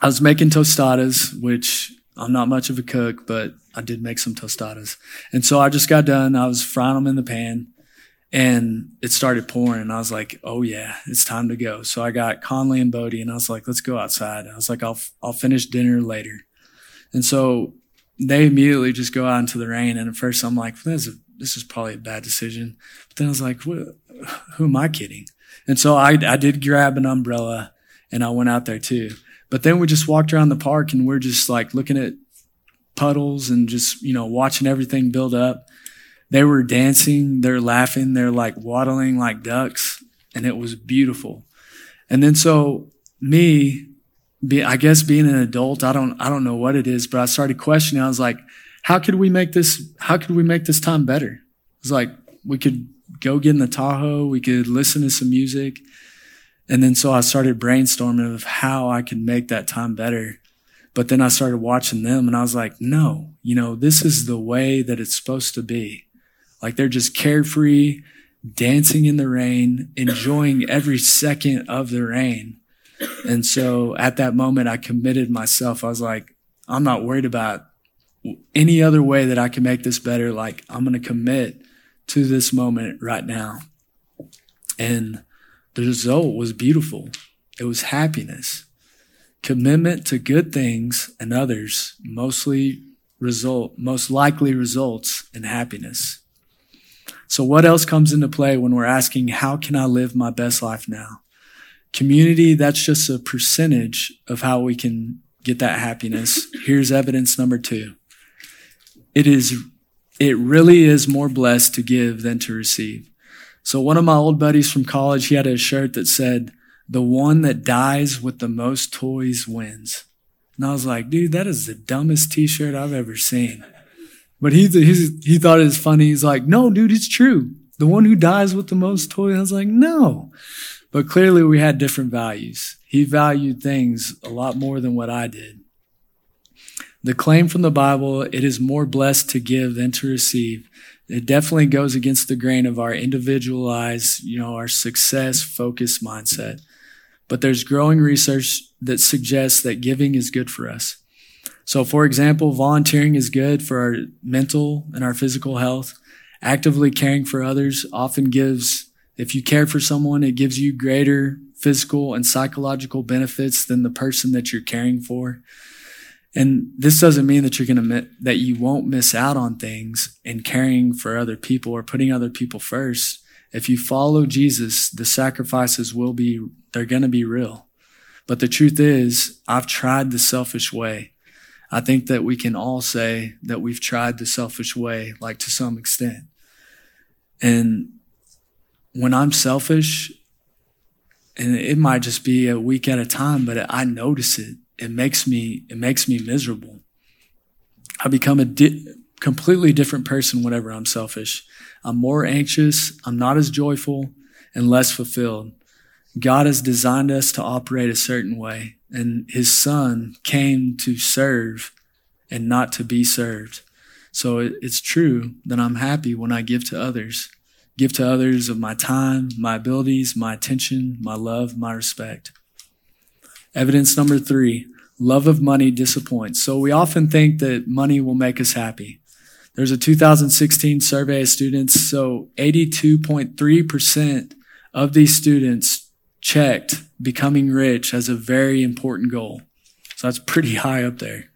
I 0.00 0.06
was 0.06 0.20
making 0.20 0.50
tostadas, 0.50 1.40
which 1.40 1.92
I'm 2.16 2.32
not 2.32 2.48
much 2.48 2.68
of 2.68 2.78
a 2.78 2.82
cook, 2.82 3.26
but 3.26 3.54
I 3.74 3.80
did 3.82 4.02
make 4.02 4.18
some 4.18 4.34
tostadas. 4.34 4.96
And 5.32 5.44
so 5.44 5.60
I 5.60 5.68
just 5.68 5.88
got 5.88 6.04
done. 6.04 6.34
I 6.34 6.46
was 6.46 6.64
frying 6.64 6.94
them 6.94 7.06
in 7.06 7.16
the 7.16 7.22
pan 7.22 7.68
and 8.32 8.90
it 9.02 9.12
started 9.12 9.48
pouring 9.48 9.80
and 9.80 9.92
I 9.92 9.98
was 9.98 10.10
like, 10.10 10.40
"Oh 10.42 10.62
yeah, 10.62 10.96
it's 11.06 11.24
time 11.24 11.48
to 11.48 11.56
go." 11.56 11.82
So 11.82 12.02
I 12.02 12.10
got 12.10 12.42
Conley 12.42 12.80
and 12.80 12.92
Bodie 12.92 13.22
and 13.22 13.30
I 13.30 13.34
was 13.34 13.48
like, 13.48 13.66
"Let's 13.66 13.80
go 13.80 13.98
outside." 13.98 14.46
I 14.46 14.54
was 14.54 14.68
like, 14.68 14.82
"I'll 14.82 14.98
I'll 15.22 15.32
finish 15.32 15.66
dinner 15.66 16.00
later." 16.00 16.40
And 17.12 17.24
so 17.24 17.74
they 18.18 18.46
immediately 18.46 18.92
just 18.92 19.14
go 19.14 19.26
out 19.26 19.40
into 19.40 19.58
the 19.58 19.68
rain 19.68 19.96
and 19.96 20.08
at 20.08 20.16
first 20.16 20.44
I'm 20.44 20.56
like, 20.56 20.82
"This 20.82 21.06
is 21.06 21.18
this 21.38 21.56
is 21.56 21.64
probably 21.64 21.94
a 21.94 21.98
bad 21.98 22.22
decision." 22.22 22.76
But 23.08 23.16
then 23.16 23.26
I 23.28 23.30
was 23.30 23.42
like, 23.42 23.62
"Who 23.62 23.94
am 24.60 24.76
I 24.76 24.88
kidding?" 24.88 25.26
And 25.68 25.78
so 25.78 25.96
I 25.96 26.18
I 26.26 26.36
did 26.36 26.64
grab 26.64 26.96
an 26.96 27.06
umbrella 27.06 27.72
and 28.10 28.24
I 28.24 28.30
went 28.30 28.48
out 28.48 28.64
there 28.64 28.78
too. 28.78 29.10
But 29.50 29.62
then 29.62 29.78
we 29.78 29.86
just 29.86 30.08
walked 30.08 30.32
around 30.32 30.48
the 30.48 30.56
park 30.56 30.92
and 30.92 31.06
we're 31.06 31.20
just 31.20 31.48
like 31.48 31.74
looking 31.74 31.96
at 31.96 32.14
puddles 32.96 33.50
and 33.50 33.68
just, 33.68 34.02
you 34.02 34.12
know, 34.12 34.26
watching 34.26 34.66
everything 34.66 35.10
build 35.10 35.34
up 35.34 35.68
they 36.30 36.44
were 36.44 36.62
dancing, 36.62 37.40
they're 37.40 37.60
laughing, 37.60 38.14
they're 38.14 38.30
like 38.30 38.56
waddling 38.56 39.18
like 39.18 39.42
ducks, 39.42 40.02
and 40.34 40.44
it 40.44 40.56
was 40.56 40.74
beautiful. 40.74 41.44
And 42.10 42.22
then 42.22 42.34
so 42.34 42.90
me, 43.20 43.88
be, 44.46 44.62
I 44.62 44.76
guess 44.76 45.02
being 45.02 45.28
an 45.28 45.36
adult, 45.36 45.82
I 45.82 45.92
don't, 45.92 46.20
I 46.20 46.28
don't 46.28 46.44
know 46.44 46.56
what 46.56 46.76
it 46.76 46.86
is, 46.86 47.06
but 47.06 47.20
I 47.20 47.26
started 47.26 47.58
questioning. 47.58 48.02
I 48.02 48.08
was 48.08 48.20
like, 48.20 48.38
how 48.82 48.98
could 48.98 49.16
we 49.16 49.30
make 49.30 49.52
this, 49.52 49.82
how 49.98 50.18
could 50.18 50.36
we 50.36 50.42
make 50.42 50.64
this 50.64 50.80
time 50.80 51.06
better? 51.06 51.32
It 51.32 51.82
was 51.82 51.92
like, 51.92 52.10
we 52.44 52.58
could 52.58 52.88
go 53.20 53.38
get 53.38 53.50
in 53.50 53.58
the 53.58 53.66
Tahoe, 53.66 54.26
we 54.26 54.40
could 54.40 54.66
listen 54.66 55.02
to 55.02 55.10
some 55.10 55.30
music. 55.30 55.78
And 56.68 56.82
then 56.82 56.94
so 56.94 57.12
I 57.12 57.20
started 57.20 57.60
brainstorming 57.60 58.34
of 58.34 58.44
how 58.44 58.88
I 58.88 59.02
could 59.02 59.18
make 59.18 59.48
that 59.48 59.68
time 59.68 59.94
better. 59.94 60.40
But 60.94 61.08
then 61.08 61.20
I 61.20 61.28
started 61.28 61.58
watching 61.58 62.02
them 62.02 62.26
and 62.26 62.36
I 62.36 62.42
was 62.42 62.54
like, 62.54 62.74
no, 62.80 63.30
you 63.42 63.54
know, 63.54 63.76
this 63.76 64.04
is 64.04 64.26
the 64.26 64.38
way 64.38 64.82
that 64.82 64.98
it's 64.98 65.16
supposed 65.16 65.54
to 65.54 65.62
be. 65.62 66.05
Like 66.66 66.74
they're 66.74 66.88
just 66.88 67.14
carefree, 67.14 68.02
dancing 68.54 69.04
in 69.04 69.18
the 69.18 69.28
rain, 69.28 69.92
enjoying 69.96 70.68
every 70.68 70.98
second 70.98 71.68
of 71.68 71.90
the 71.90 72.02
rain. 72.02 72.58
And 73.24 73.46
so 73.46 73.96
at 73.98 74.16
that 74.16 74.34
moment, 74.34 74.66
I 74.66 74.76
committed 74.76 75.30
myself. 75.30 75.84
I 75.84 75.86
was 75.86 76.00
like, 76.00 76.34
I'm 76.66 76.82
not 76.82 77.04
worried 77.04 77.24
about 77.24 77.66
any 78.52 78.82
other 78.82 79.00
way 79.00 79.26
that 79.26 79.38
I 79.38 79.48
can 79.48 79.62
make 79.62 79.84
this 79.84 80.00
better. 80.00 80.32
Like, 80.32 80.64
I'm 80.68 80.82
going 80.82 81.00
to 81.00 81.08
commit 81.08 81.62
to 82.08 82.24
this 82.24 82.52
moment 82.52 83.00
right 83.00 83.24
now. 83.24 83.60
And 84.76 85.22
the 85.74 85.82
result 85.82 86.34
was 86.34 86.52
beautiful. 86.52 87.10
It 87.60 87.64
was 87.66 87.82
happiness. 87.82 88.64
Commitment 89.44 90.04
to 90.08 90.18
good 90.18 90.52
things 90.52 91.14
and 91.20 91.32
others 91.32 91.94
mostly 92.02 92.82
result, 93.20 93.74
most 93.78 94.10
likely 94.10 94.52
results 94.52 95.30
in 95.32 95.44
happiness. 95.44 96.22
So 97.28 97.44
what 97.44 97.64
else 97.64 97.84
comes 97.84 98.12
into 98.12 98.28
play 98.28 98.56
when 98.56 98.74
we're 98.74 98.84
asking, 98.84 99.28
how 99.28 99.56
can 99.56 99.76
I 99.76 99.86
live 99.86 100.14
my 100.14 100.30
best 100.30 100.62
life 100.62 100.88
now? 100.88 101.22
Community, 101.92 102.54
that's 102.54 102.82
just 102.82 103.08
a 103.10 103.18
percentage 103.18 104.12
of 104.28 104.42
how 104.42 104.60
we 104.60 104.74
can 104.74 105.22
get 105.42 105.58
that 105.58 105.78
happiness. 105.78 106.46
Here's 106.64 106.92
evidence 106.92 107.38
number 107.38 107.58
two. 107.58 107.94
It 109.14 109.26
is, 109.26 109.54
it 110.20 110.36
really 110.36 110.84
is 110.84 111.08
more 111.08 111.28
blessed 111.28 111.74
to 111.74 111.82
give 111.82 112.22
than 112.22 112.38
to 112.40 112.54
receive. 112.54 113.10
So 113.62 113.80
one 113.80 113.96
of 113.96 114.04
my 114.04 114.14
old 114.14 114.38
buddies 114.38 114.70
from 114.70 114.84
college, 114.84 115.26
he 115.26 115.34
had 115.34 115.46
a 115.46 115.56
shirt 115.56 115.94
that 115.94 116.06
said, 116.06 116.52
the 116.88 117.02
one 117.02 117.40
that 117.42 117.64
dies 117.64 118.20
with 118.20 118.38
the 118.38 118.48
most 118.48 118.92
toys 118.92 119.48
wins. 119.48 120.04
And 120.56 120.64
I 120.64 120.72
was 120.72 120.86
like, 120.86 121.10
dude, 121.10 121.32
that 121.32 121.46
is 121.46 121.66
the 121.66 121.74
dumbest 121.74 122.30
t-shirt 122.30 122.74
I've 122.74 122.92
ever 122.92 123.16
seen. 123.16 123.64
But 124.40 124.52
he, 124.52 124.66
he 124.68 125.38
thought 125.38 125.60
it 125.60 125.64
was 125.64 125.78
funny. 125.78 126.06
He's 126.06 126.24
like, 126.24 126.44
no, 126.44 126.70
dude, 126.70 126.92
it's 126.92 127.08
true. 127.08 127.52
The 127.78 127.86
one 127.86 128.04
who 128.04 128.14
dies 128.14 128.54
with 128.54 128.68
the 128.68 128.74
most 128.74 129.10
toys. 129.10 129.36
I 129.36 129.40
was 129.40 129.52
like, 129.52 129.68
no. 129.68 130.32
But 130.92 131.08
clearly 131.08 131.42
we 131.42 131.60
had 131.60 131.78
different 131.78 132.10
values. 132.10 132.76
He 132.86 133.04
valued 133.04 133.62
things 133.62 134.16
a 134.22 134.28
lot 134.28 134.56
more 134.56 134.80
than 134.80 134.94
what 134.94 135.10
I 135.10 135.26
did. 135.26 135.60
The 137.02 137.14
claim 137.14 137.48
from 137.48 137.62
the 137.62 137.70
Bible, 137.70 138.22
it 138.22 138.42
is 138.42 138.58
more 138.58 138.86
blessed 138.86 139.30
to 139.30 139.40
give 139.40 139.74
than 139.74 139.92
to 139.92 140.08
receive. 140.08 140.68
It 141.08 141.24
definitely 141.24 141.66
goes 141.66 141.94
against 141.94 142.28
the 142.28 142.36
grain 142.36 142.66
of 142.66 142.78
our 142.80 142.92
individualized, 142.92 144.24
you 144.24 144.38
know, 144.38 144.54
our 144.54 144.68
success 144.68 145.42
focused 145.42 146.02
mindset. 146.02 146.60
But 147.28 147.42
there's 147.42 147.64
growing 147.64 148.00
research 148.00 148.62
that 148.80 148.98
suggests 148.98 149.62
that 149.62 149.80
giving 149.80 150.14
is 150.14 150.30
good 150.30 150.50
for 150.50 150.68
us. 150.68 150.96
So, 151.66 151.84
for 151.84 152.04
example, 152.04 152.52
volunteering 152.52 153.16
is 153.16 153.28
good 153.28 153.60
for 153.60 153.80
our 153.80 153.96
mental 154.22 154.86
and 154.94 155.02
our 155.02 155.14
physical 155.14 155.58
health. 155.58 155.98
Actively 156.40 156.92
caring 156.92 157.24
for 157.24 157.42
others 157.42 157.84
often 157.92 158.30
gives, 158.30 158.90
if 159.16 159.34
you 159.34 159.42
care 159.42 159.66
for 159.66 159.80
someone, 159.80 160.22
it 160.22 160.36
gives 160.36 160.60
you 160.60 160.72
greater 160.72 161.38
physical 161.56 162.14
and 162.14 162.24
psychological 162.24 163.02
benefits 163.02 163.64
than 163.64 163.82
the 163.82 163.90
person 163.90 164.30
that 164.30 164.52
you're 164.52 164.62
caring 164.62 165.00
for. 165.00 165.42
And 166.36 166.70
this 166.78 167.00
doesn't 167.00 167.26
mean 167.26 167.42
that 167.42 167.58
you're 167.58 167.66
going 167.66 167.88
to, 167.88 168.08
that 168.20 168.36
you 168.36 168.54
won't 168.54 168.86
miss 168.86 169.12
out 169.12 169.36
on 169.36 169.56
things 169.56 170.20
in 170.24 170.44
caring 170.44 170.94
for 170.94 171.16
other 171.16 171.36
people 171.36 171.72
or 171.72 171.82
putting 171.82 172.12
other 172.12 172.30
people 172.30 172.60
first. 172.60 173.24
If 173.52 173.68
you 173.68 173.76
follow 173.76 174.24
Jesus, 174.26 174.88
the 174.88 175.04
sacrifices 175.04 175.92
will 175.92 176.12
be, 176.12 176.46
they're 176.72 176.84
going 176.84 177.02
to 177.02 177.08
be 177.08 177.24
real. 177.24 177.66
But 178.28 178.38
the 178.38 178.48
truth 178.48 178.78
is, 178.78 179.40
I've 179.48 179.66
tried 179.66 180.12
the 180.12 180.18
selfish 180.20 180.72
way. 180.72 181.14
I 181.70 181.80
think 181.80 182.06
that 182.06 182.24
we 182.24 182.36
can 182.36 182.54
all 182.54 182.80
say 182.80 183.34
that 183.42 183.60
we've 183.60 183.80
tried 183.80 184.18
the 184.18 184.26
selfish 184.26 184.76
way, 184.76 185.14
like 185.20 185.38
to 185.38 185.50
some 185.50 185.78
extent. 185.78 186.24
And 187.42 187.90
when 188.92 189.12
I'm 189.12 189.32
selfish, 189.32 190.12
and 191.36 191.54
it 191.54 191.76
might 191.76 192.02
just 192.02 192.24
be 192.24 192.48
a 192.48 192.58
week 192.58 192.88
at 192.88 192.98
a 192.98 193.04
time, 193.04 193.44
but 193.44 193.66
I 193.68 193.84
notice 193.84 194.38
it. 194.38 194.56
It 194.78 194.90
makes 194.90 195.26
me, 195.26 195.64
it 195.68 195.76
makes 195.76 196.08
me 196.08 196.18
miserable. 196.18 196.80
I 198.02 198.08
become 198.08 198.40
a 198.40 198.44
di- 198.44 198.86
completely 199.20 199.72
different 199.72 200.06
person 200.06 200.42
whenever 200.42 200.70
I'm 200.70 200.86
selfish. 200.86 201.46
I'm 201.84 201.96
more 201.96 202.24
anxious. 202.24 202.98
I'm 203.04 203.18
not 203.18 203.36
as 203.36 203.50
joyful 203.50 204.10
and 204.54 204.70
less 204.70 204.92
fulfilled. 204.92 205.52
God 206.18 206.46
has 206.46 206.62
designed 206.62 207.10
us 207.10 207.30
to 207.32 207.42
operate 207.42 207.90
a 207.90 207.96
certain 207.96 208.38
way, 208.38 208.76
and 208.90 209.26
his 209.28 209.54
son 209.54 210.16
came 210.24 210.76
to 210.78 210.96
serve 210.96 211.72
and 212.30 212.48
not 212.48 212.72
to 212.72 212.84
be 212.84 213.04
served. 213.04 213.62
So 214.12 214.38
it's 214.38 214.80
true 214.80 215.34
that 215.44 215.60
I'm 215.60 215.74
happy 215.74 216.14
when 216.14 216.32
I 216.32 216.40
give 216.40 216.68
to 216.70 216.80
others, 216.80 217.28
give 217.76 217.92
to 217.94 218.08
others 218.08 218.48
of 218.48 218.58
my 218.58 218.74
time, 218.74 219.28
my 219.38 219.56
abilities, 219.56 220.14
my 220.16 220.32
attention, 220.32 220.96
my 221.02 221.14
love, 221.14 221.58
my 221.58 221.72
respect. 221.72 222.32
Evidence 223.54 223.96
number 223.96 224.18
three, 224.18 224.66
love 224.98 225.26
of 225.26 225.42
money 225.42 225.70
disappoints. 225.70 226.42
So 226.42 226.58
we 226.58 226.72
often 226.72 227.08
think 227.08 227.40
that 227.40 227.68
money 227.68 228.00
will 228.00 228.14
make 228.14 228.40
us 228.40 228.54
happy. 228.54 229.00
There's 229.54 229.70
a 229.70 229.78
2016 229.78 230.80
survey 230.80 231.22
of 231.22 231.28
students. 231.28 231.90
So 231.90 232.28
82.3% 232.36 234.34
of 234.74 234.92
these 234.92 235.16
students 235.16 235.85
checked 236.26 236.82
becoming 237.00 237.52
rich 237.52 237.94
as 237.94 238.08
a 238.08 238.14
very 238.16 238.60
important 238.60 239.12
goal. 239.12 239.42
So 239.94 240.08
that's 240.08 240.18
pretty 240.18 240.56
high 240.56 240.82
up 240.82 240.98
there. 240.98 241.30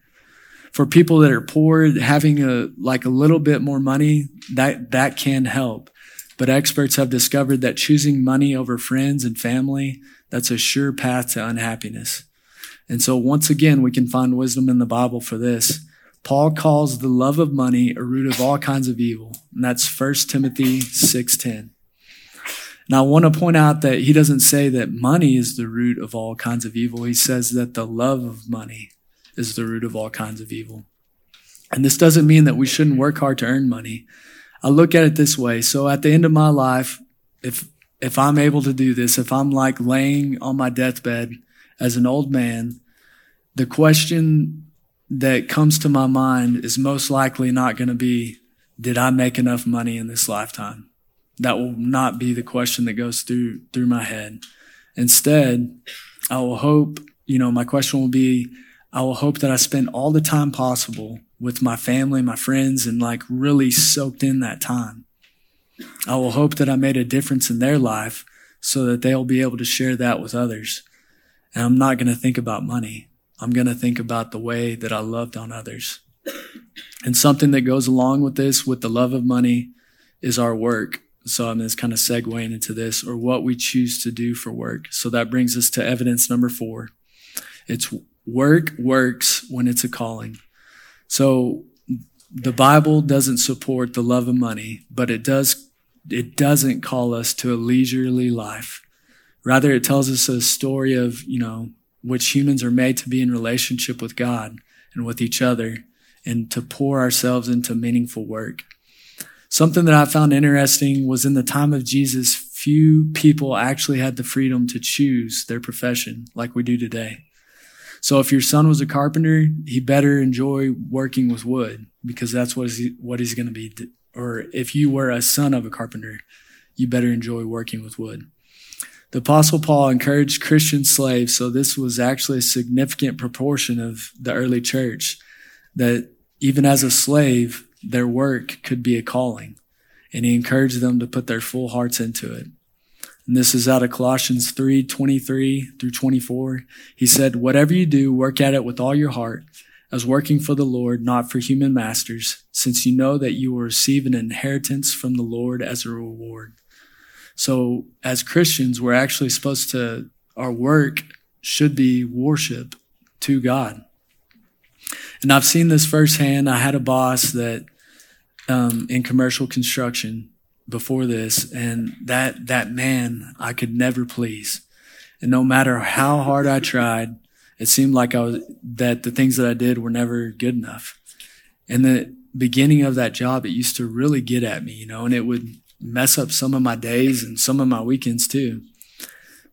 For 0.73 0.85
people 0.85 1.19
that 1.19 1.31
are 1.31 1.41
poor, 1.41 2.01
having 2.01 2.43
a, 2.43 2.71
like 2.77 3.05
a 3.05 3.09
little 3.09 3.39
bit 3.39 3.63
more 3.63 3.79
money, 3.79 4.31
that, 4.53 4.91
that 4.91 5.17
can 5.17 5.45
help. 5.45 5.91
But 6.37 6.49
experts 6.49 6.97
have 6.97 7.09
discovered 7.09 7.61
that 7.61 7.77
choosing 7.77 8.25
money 8.25 8.53
over 8.53 8.79
friends 8.79 9.23
and 9.23 9.39
family, 9.39 10.01
that's 10.29 10.51
a 10.51 10.59
sure 10.59 10.93
path 10.93 11.35
to 11.35 11.47
unhappiness. 11.47 12.25
And 12.89 13.01
so 13.01 13.17
once 13.17 13.49
again, 13.49 13.83
we 13.83 13.93
can 13.93 14.09
find 14.09 14.37
wisdom 14.37 14.69
in 14.69 14.81
the 14.81 14.87
Bible 14.87 15.21
for 15.21 15.39
this. 15.39 15.87
Paul 16.25 16.51
calls 16.51 16.99
the 16.99 17.09
love 17.09 17.39
of 17.39 17.53
money 17.53 17.95
a 17.97 18.03
root 18.03 18.27
of 18.27 18.41
all 18.41 18.59
kinds 18.59 18.89
of 18.89 18.99
evil. 18.99 19.37
And 19.55 19.63
that's 19.63 19.87
1 19.87 20.29
Timothy 20.29 20.81
6:10. 20.81 21.71
Now, 22.91 23.05
I 23.05 23.07
want 23.07 23.33
to 23.33 23.39
point 23.39 23.57
out 23.57 23.83
that 23.83 24.01
he 24.01 24.13
doesn't 24.13 24.41
say 24.41 24.69
that 24.69 24.91
money 24.91 25.37
is 25.37 25.57
the 25.57 25.69
root 25.69 25.97
of 25.97 26.13
all 26.13 26.35
kinds 26.35 26.65
of 26.65 26.75
evil. 26.75 27.05
He 27.05 27.15
says 27.15 27.53
that 27.53 27.75
the 27.75 27.87
love 27.87 28.25
of 28.25 28.51
money 28.51 28.91
is 29.37 29.55
the 29.55 29.65
root 29.65 29.85
of 29.85 29.95
all 29.95 30.11
kinds 30.11 30.41
of 30.41 30.51
evil. 30.51 30.83
And 31.71 31.85
this 31.85 31.97
doesn't 31.97 32.27
mean 32.27 32.47
that 32.47 32.57
we 32.57 32.67
shouldn't 32.67 32.99
work 32.99 33.19
hard 33.19 33.39
to 33.39 33.47
earn 33.47 33.69
money. 33.69 34.09
I 34.61 34.71
look 34.71 34.93
at 34.93 35.05
it 35.05 35.15
this 35.15 35.39
way. 35.39 35.63
So 35.63 35.89
at 35.89 36.03
the 36.03 36.13
end 36.13 36.25
of 36.25 36.33
my 36.33 36.49
life, 36.49 36.99
if, 37.45 37.69
if 38.01 38.19
I'm 38.19 38.39
able 38.39 38.63
to 38.63 38.73
do 38.73 38.93
this, 38.93 39.19
if 39.19 39.33
I'm 39.33 39.53
like 39.53 39.79
laying 39.79 40.43
on 40.43 40.57
my 40.57 40.69
deathbed 40.69 41.35
as 41.79 41.95
an 41.97 42.07
old 42.07 42.33
man, 42.33 42.81
the 43.55 43.67
question 43.67 44.67
that 45.09 45.49
comes 45.49 45.79
to 45.79 45.89
my 45.89 46.09
mind 46.09 46.65
is 46.65 46.77
most 46.77 47.09
likely 47.09 47.53
not 47.53 47.77
going 47.77 47.87
to 47.87 47.95
be, 47.95 48.39
did 48.81 48.99
I 48.99 49.11
make 49.11 49.39
enough 49.39 49.65
money 49.65 49.97
in 49.97 50.09
this 50.09 50.29
lifetime? 50.29 50.90
That 51.41 51.59
will 51.59 51.75
not 51.77 52.19
be 52.19 52.33
the 52.33 52.43
question 52.43 52.85
that 52.85 52.93
goes 52.93 53.23
through 53.23 53.63
through 53.73 53.87
my 53.87 54.05
head. 54.05 54.41
Instead, 54.95 55.81
I 56.31 56.39
will 56.41 56.59
hope, 56.59 57.01
you 57.27 57.39
know, 57.39 57.51
my 57.51 57.65
question 57.65 58.01
will 58.01 58.09
be 58.09 58.49
I 58.93 59.03
will 59.03 59.15
hope 59.15 59.39
that 59.39 59.51
I 59.51 59.57
spend 59.57 59.89
all 59.89 60.11
the 60.11 60.21
time 60.21 60.53
possible 60.53 61.21
with 61.39 61.63
my 61.63 61.77
family, 61.77 62.23
my 62.23 62.37
friends, 62.37 62.87
and 62.87 63.01
like 63.01 63.23
really 63.29 63.71
soaked 63.71 64.23
in 64.23 64.41
that 64.41 64.61
time. 64.61 65.07
I 66.07 66.17
will 66.17 66.33
hope 66.33 66.57
that 66.57 66.69
I 66.69 66.77
made 66.77 66.97
a 66.97 67.05
difference 67.05 67.49
in 67.51 67.59
their 67.59 67.79
life 67.79 68.25
so 68.61 68.85
that 68.87 69.01
they'll 69.01 69.25
be 69.25 69.41
able 69.41 69.57
to 69.57 69.65
share 69.65 69.97
that 69.97 70.21
with 70.21 70.35
others. 70.35 70.83
And 71.55 71.65
I'm 71.65 71.79
not 71.79 71.97
going 71.97 72.09
to 72.09 72.15
think 72.15 72.37
about 72.37 72.65
money. 72.65 73.09
I'm 73.41 73.51
going 73.51 73.67
to 73.67 73.75
think 73.75 73.99
about 73.99 74.33
the 74.33 74.39
way 74.39 74.75
that 74.75 74.93
I 74.93 74.99
loved 74.99 75.37
on 75.37 75.51
others. 75.51 76.01
And 77.05 77.17
something 77.17 77.53
that 77.53 77.63
goes 77.63 77.87
along 77.87 78.21
with 78.21 78.37
this, 78.37 78.67
with 78.67 78.83
the 78.83 78.91
love 78.91 79.15
of 79.15 79.25
money, 79.25 79.71
is 80.21 80.39
our 80.39 80.55
work. 80.55 81.01
So 81.31 81.49
I'm 81.49 81.61
just 81.61 81.79
kind 81.79 81.93
of 81.93 81.99
segueing 81.99 82.53
into 82.53 82.73
this, 82.73 83.05
or 83.05 83.17
what 83.17 83.43
we 83.45 83.57
choose 83.57 84.03
to 84.03 84.11
do 84.11 84.35
for 84.35 84.53
work. 84.53 84.87
So 84.91 85.09
that 85.11 85.31
brings 85.31 85.57
us 85.57 85.71
to 85.71 85.85
evidence 85.85 86.29
number 86.29 86.49
four. 86.49 86.89
It's 87.67 87.93
work 88.27 88.73
works 88.79 89.47
when 89.49 89.69
it's 89.69 89.85
a 89.85 89.89
calling. 89.89 90.39
So 91.07 91.65
the 92.33 92.53
Bible 92.53 93.01
doesn't 93.01 93.39
support 93.39 93.95
the 93.95 94.03
love 94.03 94.29
of 94.29 94.37
money, 94.37 94.87
but 94.91 95.11
it 95.11 95.23
does 95.23 95.71
it 96.09 96.37
doesn't 96.37 96.81
call 96.81 97.13
us 97.13 97.35
to 97.35 97.53
a 97.53 97.57
leisurely 97.57 98.31
life. 98.31 98.83
Rather, 99.45 99.73
it 99.73 99.85
tells 99.85 100.11
us 100.11 100.29
a 100.29 100.41
story 100.41 100.95
of, 100.95 101.23
you 101.25 101.39
know, 101.39 101.71
which 102.03 102.35
humans 102.35 102.63
are 102.63 102.71
made 102.71 102.97
to 102.99 103.09
be 103.09 103.21
in 103.21 103.31
relationship 103.31 104.01
with 104.01 104.17
God 104.17 104.57
and 104.95 105.05
with 105.05 105.21
each 105.21 105.43
other 105.43 105.79
and 106.25 106.51
to 106.51 106.63
pour 106.63 107.01
ourselves 107.01 107.49
into 107.49 107.75
meaningful 107.75 108.27
work. 108.27 108.65
Something 109.51 109.85
that 109.87 109.95
I 109.95 110.05
found 110.05 110.33
interesting 110.33 111.09
was 111.09 111.25
in 111.25 111.35
the 111.35 111.43
time 111.43 111.73
of 111.73 111.85
Jesus, 111.85 112.37
few 112.37 113.11
people 113.15 113.57
actually 113.57 113.99
had 113.99 114.17
the 114.17 114.23
freedom 114.23 114.69
to 114.69 114.79
choose 114.79 115.45
their 115.47 115.59
profession 115.59 116.27
like 116.37 116.55
we 116.55 116.63
do 116.63 116.79
today. 116.79 117.25
So 118.01 118.21
if 118.21 118.31
your 118.31 118.41
son 118.41 118.69
was 118.69 118.81
a 118.81 118.87
carpenter, 118.87 119.49
he 119.67 119.81
better 119.81 120.21
enjoy 120.21 120.71
working 120.89 121.29
with 121.29 121.45
wood 121.45 121.87
because 122.05 122.31
that's 122.31 122.57
what, 122.57 122.71
he, 122.71 122.95
what 123.01 123.19
he's 123.19 123.35
going 123.35 123.47
to 123.47 123.53
be. 123.53 123.75
Or 124.15 124.45
if 124.53 124.75
you 124.75 124.89
were 124.89 125.11
a 125.11 125.21
son 125.21 125.53
of 125.53 125.67
a 125.67 125.71
carpenter, 125.71 126.21
you 126.77 126.87
better 126.87 127.13
enjoy 127.13 127.45
working 127.45 127.83
with 127.83 127.99
wood. 127.99 128.31
The 129.11 129.19
apostle 129.19 129.59
Paul 129.59 129.89
encouraged 129.89 130.43
Christian 130.43 130.85
slaves. 130.85 131.37
So 131.37 131.51
this 131.51 131.77
was 131.77 131.99
actually 131.99 132.39
a 132.39 132.43
significant 132.43 133.19
proportion 133.19 133.81
of 133.81 134.13
the 134.19 134.33
early 134.33 134.61
church 134.61 135.19
that 135.75 136.09
even 136.39 136.65
as 136.65 136.85
a 136.85 136.91
slave, 136.91 137.67
their 137.83 138.07
work 138.07 138.59
could 138.63 138.83
be 138.83 138.97
a 138.97 139.03
calling. 139.03 139.57
And 140.13 140.25
he 140.25 140.35
encouraged 140.35 140.81
them 140.81 140.99
to 140.99 141.07
put 141.07 141.27
their 141.27 141.41
full 141.41 141.69
hearts 141.69 142.01
into 142.01 142.35
it. 142.35 142.49
And 143.27 143.37
this 143.37 143.55
is 143.55 143.69
out 143.69 143.83
of 143.83 143.91
Colossians 143.91 144.51
3 144.51 144.83
23 144.83 145.73
through 145.79 145.91
24. 145.91 146.65
He 146.97 147.07
said, 147.07 147.37
Whatever 147.37 147.73
you 147.73 147.87
do, 147.87 148.13
work 148.13 148.41
at 148.41 148.55
it 148.55 148.65
with 148.65 148.81
all 148.81 148.95
your 148.95 149.11
heart, 149.11 149.45
as 149.93 150.07
working 150.07 150.41
for 150.41 150.55
the 150.55 150.65
Lord, 150.65 151.05
not 151.05 151.31
for 151.31 151.39
human 151.39 151.73
masters, 151.73 152.43
since 152.51 152.85
you 152.85 152.97
know 152.97 153.19
that 153.19 153.35
you 153.35 153.53
will 153.53 153.61
receive 153.61 154.07
an 154.07 154.15
inheritance 154.15 154.93
from 154.93 155.15
the 155.15 155.23
Lord 155.23 155.63
as 155.63 155.85
a 155.85 155.91
reward. 155.91 156.55
So, 157.35 157.87
as 158.03 158.23
Christians, 158.23 158.81
we're 158.81 158.93
actually 158.93 159.31
supposed 159.31 159.71
to, 159.71 160.11
our 160.37 160.53
work 160.53 161.03
should 161.41 161.75
be 161.75 162.05
worship 162.05 162.75
to 163.21 163.41
God. 163.41 163.85
And 165.23 165.33
I've 165.33 165.45
seen 165.45 165.69
this 165.69 165.87
firsthand. 165.87 166.49
I 166.49 166.57
had 166.57 166.75
a 166.75 166.81
boss 166.81 167.33
that 167.33 167.67
um, 168.49 168.87
in 168.89 169.03
commercial 169.03 169.47
construction, 169.47 170.31
before 170.71 171.05
this, 171.05 171.53
and 171.53 171.97
that 172.03 172.47
that 172.47 172.71
man 172.71 173.35
I 173.39 173.53
could 173.53 173.75
never 173.75 174.07
please. 174.07 174.63
And 175.21 175.31
no 175.31 175.45
matter 175.45 175.81
how 175.81 176.19
hard 176.23 176.47
I 176.47 176.61
tried, 176.61 177.17
it 177.59 177.67
seemed 177.67 177.93
like 177.93 178.15
I 178.15 178.21
was 178.21 178.43
that 178.63 179.03
the 179.03 179.11
things 179.11 179.37
that 179.37 179.47
I 179.47 179.55
did 179.55 179.79
were 179.79 179.91
never 179.91 180.31
good 180.31 180.55
enough. 180.55 180.99
And 181.69 181.85
the 181.85 182.15
beginning 182.37 182.83
of 182.83 182.95
that 182.95 183.13
job, 183.13 183.45
it 183.45 183.51
used 183.51 183.77
to 183.77 183.87
really 183.87 184.23
get 184.23 184.45
at 184.45 184.65
me, 184.65 184.73
you 184.73 184.87
know, 184.87 185.05
and 185.05 185.13
it 185.13 185.27
would 185.27 185.57
mess 185.81 186.17
up 186.17 186.31
some 186.31 186.55
of 186.55 186.63
my 186.63 186.77
days 186.77 187.23
and 187.23 187.39
some 187.39 187.61
of 187.61 187.69
my 187.69 187.83
weekends 187.83 188.27
too. 188.27 188.63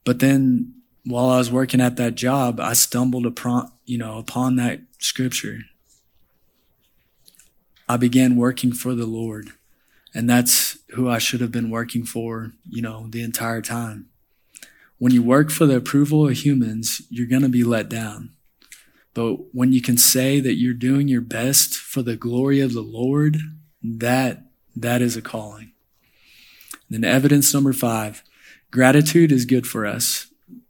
But 0.05 0.19
then 0.19 0.73
while 1.03 1.29
I 1.29 1.37
was 1.37 1.51
working 1.51 1.81
at 1.81 1.97
that 1.97 2.15
job, 2.15 2.59
I 2.59 2.73
stumbled 2.73 3.25
upon, 3.25 3.71
you 3.85 3.97
know, 3.97 4.17
upon 4.17 4.55
that 4.57 4.81
scripture. 4.97 5.59
I 7.89 7.97
began 7.97 8.35
working 8.35 8.73
for 8.73 8.95
the 8.95 9.05
Lord. 9.05 9.49
And 10.13 10.29
that's 10.29 10.79
who 10.91 11.09
I 11.09 11.19
should 11.19 11.41
have 11.41 11.51
been 11.51 11.69
working 11.69 12.03
for, 12.03 12.53
you 12.67 12.81
know, 12.81 13.07
the 13.07 13.21
entire 13.21 13.61
time. 13.61 14.07
When 14.97 15.13
you 15.13 15.21
work 15.21 15.51
for 15.51 15.65
the 15.65 15.77
approval 15.77 16.27
of 16.27 16.37
humans, 16.37 17.03
you're 17.09 17.27
going 17.27 17.43
to 17.43 17.49
be 17.49 17.63
let 17.63 17.87
down. 17.87 18.31
But 19.13 19.53
when 19.53 19.73
you 19.73 19.81
can 19.81 19.97
say 19.97 20.39
that 20.39 20.55
you're 20.55 20.73
doing 20.73 21.07
your 21.07 21.21
best 21.21 21.75
for 21.75 22.01
the 22.01 22.15
glory 22.15 22.59
of 22.61 22.73
the 22.73 22.81
Lord, 22.81 23.37
that, 23.83 24.43
that 24.75 25.01
is 25.01 25.15
a 25.15 25.21
calling. 25.21 25.71
Then 26.89 27.03
evidence 27.03 27.53
number 27.53 27.73
five, 27.73 28.23
gratitude 28.71 29.31
is 29.31 29.45
good 29.45 29.67
for 29.67 29.85
us. 29.85 30.26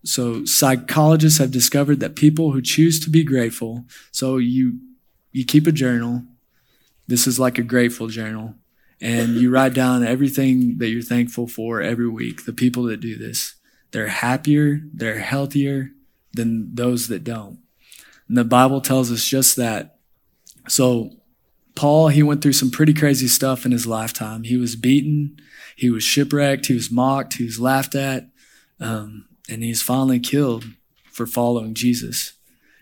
So 0.08 0.46
psychologists 0.46 1.40
have 1.40 1.52
discovered 1.52 2.00
that 2.00 2.16
people 2.16 2.52
who 2.52 2.62
choose 2.62 3.00
to 3.02 3.10
be 3.10 3.24
grateful, 3.24 3.86
so 4.12 4.38
you, 4.38 4.80
you 5.32 5.46
keep 5.46 5.68
a 5.68 5.72
journal. 5.72 6.24
This 7.08 7.28
is 7.28 7.40
like 7.40 7.58
a 7.58 7.64
grateful 7.64 8.08
journal 8.08 8.56
and 9.00 9.36
you 9.36 9.50
write 9.50 9.74
down 9.74 10.06
everything 10.06 10.78
that 10.80 10.90
you're 10.90 11.02
thankful 11.02 11.48
for 11.48 11.82
every 11.82 12.10
week. 12.10 12.46
The 12.46 12.54
people 12.54 12.84
that 12.84 13.00
do 13.00 13.16
this, 13.16 13.56
they're 13.92 14.08
happier, 14.08 14.82
they're 14.94 15.20
healthier 15.20 15.92
than 16.34 16.74
those 16.74 17.08
that 17.08 17.24
don't. 17.24 17.60
And 18.28 18.38
the 18.38 18.44
Bible 18.44 18.82
tells 18.82 19.12
us 19.12 19.26
just 19.26 19.56
that. 19.56 19.98
So 20.68 21.12
Paul, 21.76 22.08
he 22.08 22.24
went 22.24 22.42
through 22.42 22.54
some 22.54 22.72
pretty 22.72 22.94
crazy 22.94 23.28
stuff 23.28 23.66
in 23.66 23.72
his 23.72 23.86
lifetime. 23.86 24.44
He 24.44 24.58
was 24.58 24.76
beaten, 24.76 25.38
he 25.76 25.90
was 25.90 26.04
shipwrecked, 26.04 26.66
he 26.66 26.74
was 26.74 26.92
mocked, 26.92 27.36
he 27.36 27.46
was 27.46 27.60
laughed 27.60 27.94
at, 27.94 28.30
um, 28.80 29.27
and 29.50 29.64
he's 29.64 29.82
finally 29.82 30.20
killed 30.20 30.66
for 31.12 31.26
following 31.26 31.74
Jesus. 31.74 32.34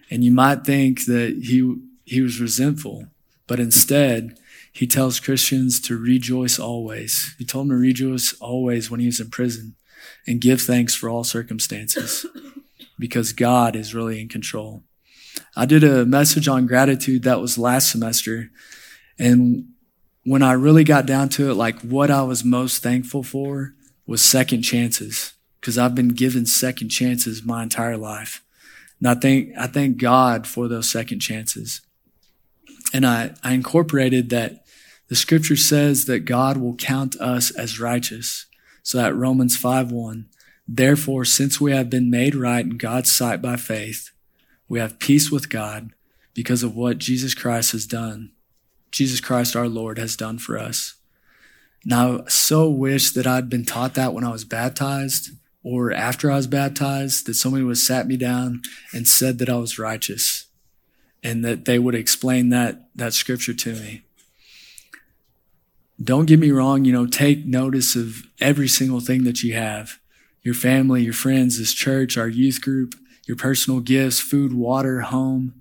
And 0.09 0.23
you 0.23 0.31
might 0.31 0.65
think 0.65 1.05
that 1.05 1.39
he 1.43 1.75
he 2.03 2.21
was 2.21 2.39
resentful, 2.39 3.07
but 3.47 3.59
instead 3.59 4.37
he 4.71 4.85
tells 4.85 5.19
Christians 5.19 5.79
to 5.81 5.97
rejoice 5.97 6.59
always. 6.59 7.33
He 7.39 7.45
told 7.45 7.69
them 7.69 7.77
to 7.77 7.81
rejoice 7.81 8.33
always 8.41 8.91
when 8.91 8.99
he 8.99 9.05
was 9.05 9.19
in 9.19 9.29
prison 9.29 9.75
and 10.27 10.41
give 10.41 10.61
thanks 10.61 10.93
for 10.93 11.09
all 11.09 11.23
circumstances 11.23 12.25
because 12.99 13.31
God 13.31 13.75
is 13.75 13.95
really 13.95 14.19
in 14.19 14.27
control. 14.27 14.83
I 15.55 15.65
did 15.65 15.83
a 15.83 16.05
message 16.05 16.47
on 16.47 16.67
gratitude 16.67 17.23
that 17.23 17.39
was 17.39 17.57
last 17.57 17.89
semester. 17.89 18.51
And 19.17 19.69
when 20.25 20.43
I 20.43 20.51
really 20.51 20.83
got 20.83 21.05
down 21.05 21.29
to 21.29 21.49
it, 21.49 21.55
like 21.55 21.79
what 21.81 22.11
I 22.11 22.23
was 22.23 22.43
most 22.43 22.83
thankful 22.83 23.23
for 23.23 23.73
was 24.05 24.21
second 24.21 24.63
chances 24.63 25.34
because 25.65 25.79
I've 25.79 25.95
been 25.95 26.09
given 26.09 26.45
second 26.45 26.89
chances 26.89 27.43
my 27.43 27.63
entire 27.63 27.97
life. 27.97 28.43
And 28.99 29.09
I 29.09 29.15
thank, 29.15 29.49
I 29.57 29.65
thank 29.65 29.97
God 29.97 30.45
for 30.45 30.67
those 30.67 30.87
second 30.87 31.21
chances. 31.21 31.81
And 32.93 33.03
I, 33.03 33.33
I 33.43 33.53
incorporated 33.53 34.29
that 34.29 34.63
the 35.07 35.15
scripture 35.15 35.55
says 35.55 36.05
that 36.05 36.19
God 36.19 36.57
will 36.57 36.75
count 36.75 37.15
us 37.15 37.49
as 37.49 37.79
righteous. 37.79 38.45
So 38.83 38.99
that 38.99 39.15
Romans 39.15 39.57
5 39.57 39.91
1. 39.91 40.29
Therefore, 40.67 41.25
since 41.25 41.59
we 41.59 41.71
have 41.71 41.89
been 41.89 42.11
made 42.11 42.35
right 42.35 42.63
in 42.63 42.77
God's 42.77 43.11
sight 43.11 43.41
by 43.41 43.55
faith, 43.55 44.11
we 44.69 44.77
have 44.77 44.99
peace 44.99 45.31
with 45.31 45.49
God 45.49 45.93
because 46.35 46.61
of 46.61 46.75
what 46.75 46.99
Jesus 46.99 47.33
Christ 47.33 47.71
has 47.71 47.87
done. 47.87 48.33
Jesus 48.91 49.19
Christ 49.19 49.55
our 49.55 49.67
Lord 49.67 49.97
has 49.97 50.15
done 50.15 50.37
for 50.37 50.59
us. 50.59 50.93
Now, 51.83 52.19
I 52.19 52.29
so 52.29 52.69
wish 52.69 53.09
that 53.13 53.25
I'd 53.25 53.49
been 53.49 53.65
taught 53.65 53.95
that 53.95 54.13
when 54.13 54.23
I 54.23 54.31
was 54.31 54.45
baptized 54.45 55.31
or 55.65 55.91
after 55.91 56.31
I 56.31 56.35
was 56.35 56.47
baptized, 56.47 57.25
that 57.25 57.33
somebody 57.33 57.63
would 57.63 57.71
have 57.71 57.77
sat 57.79 58.07
me 58.07 58.15
down 58.15 58.61
and 58.93 59.07
said 59.07 59.39
that 59.39 59.49
I 59.49 59.57
was 59.57 59.79
righteous 59.79 60.45
and 61.23 61.43
that 61.43 61.65
they 61.65 61.79
would 61.79 61.95
explain 61.95 62.49
that, 62.49 62.87
that 62.95 63.13
scripture 63.13 63.53
to 63.53 63.73
me 63.73 64.05
don't 66.01 66.25
get 66.25 66.39
me 66.39 66.51
wrong, 66.51 66.85
you 66.85 66.91
know, 66.91 67.05
take 67.05 67.45
notice 67.45 67.95
of 67.95 68.23
every 68.41 68.67
single 68.67 68.99
thing 68.99 69.23
that 69.23 69.43
you 69.43 69.53
have 69.53 69.99
your 70.41 70.53
family, 70.53 71.01
your 71.01 71.13
friends, 71.13 71.57
this 71.57 71.73
church, 71.73 72.19
our 72.19 72.27
youth 72.27 72.61
group, 72.61 72.93
your 73.25 73.35
personal 73.35 73.79
gifts, 73.79 74.19
food, 74.19 74.53
water, 74.53 75.01
home, 75.01 75.59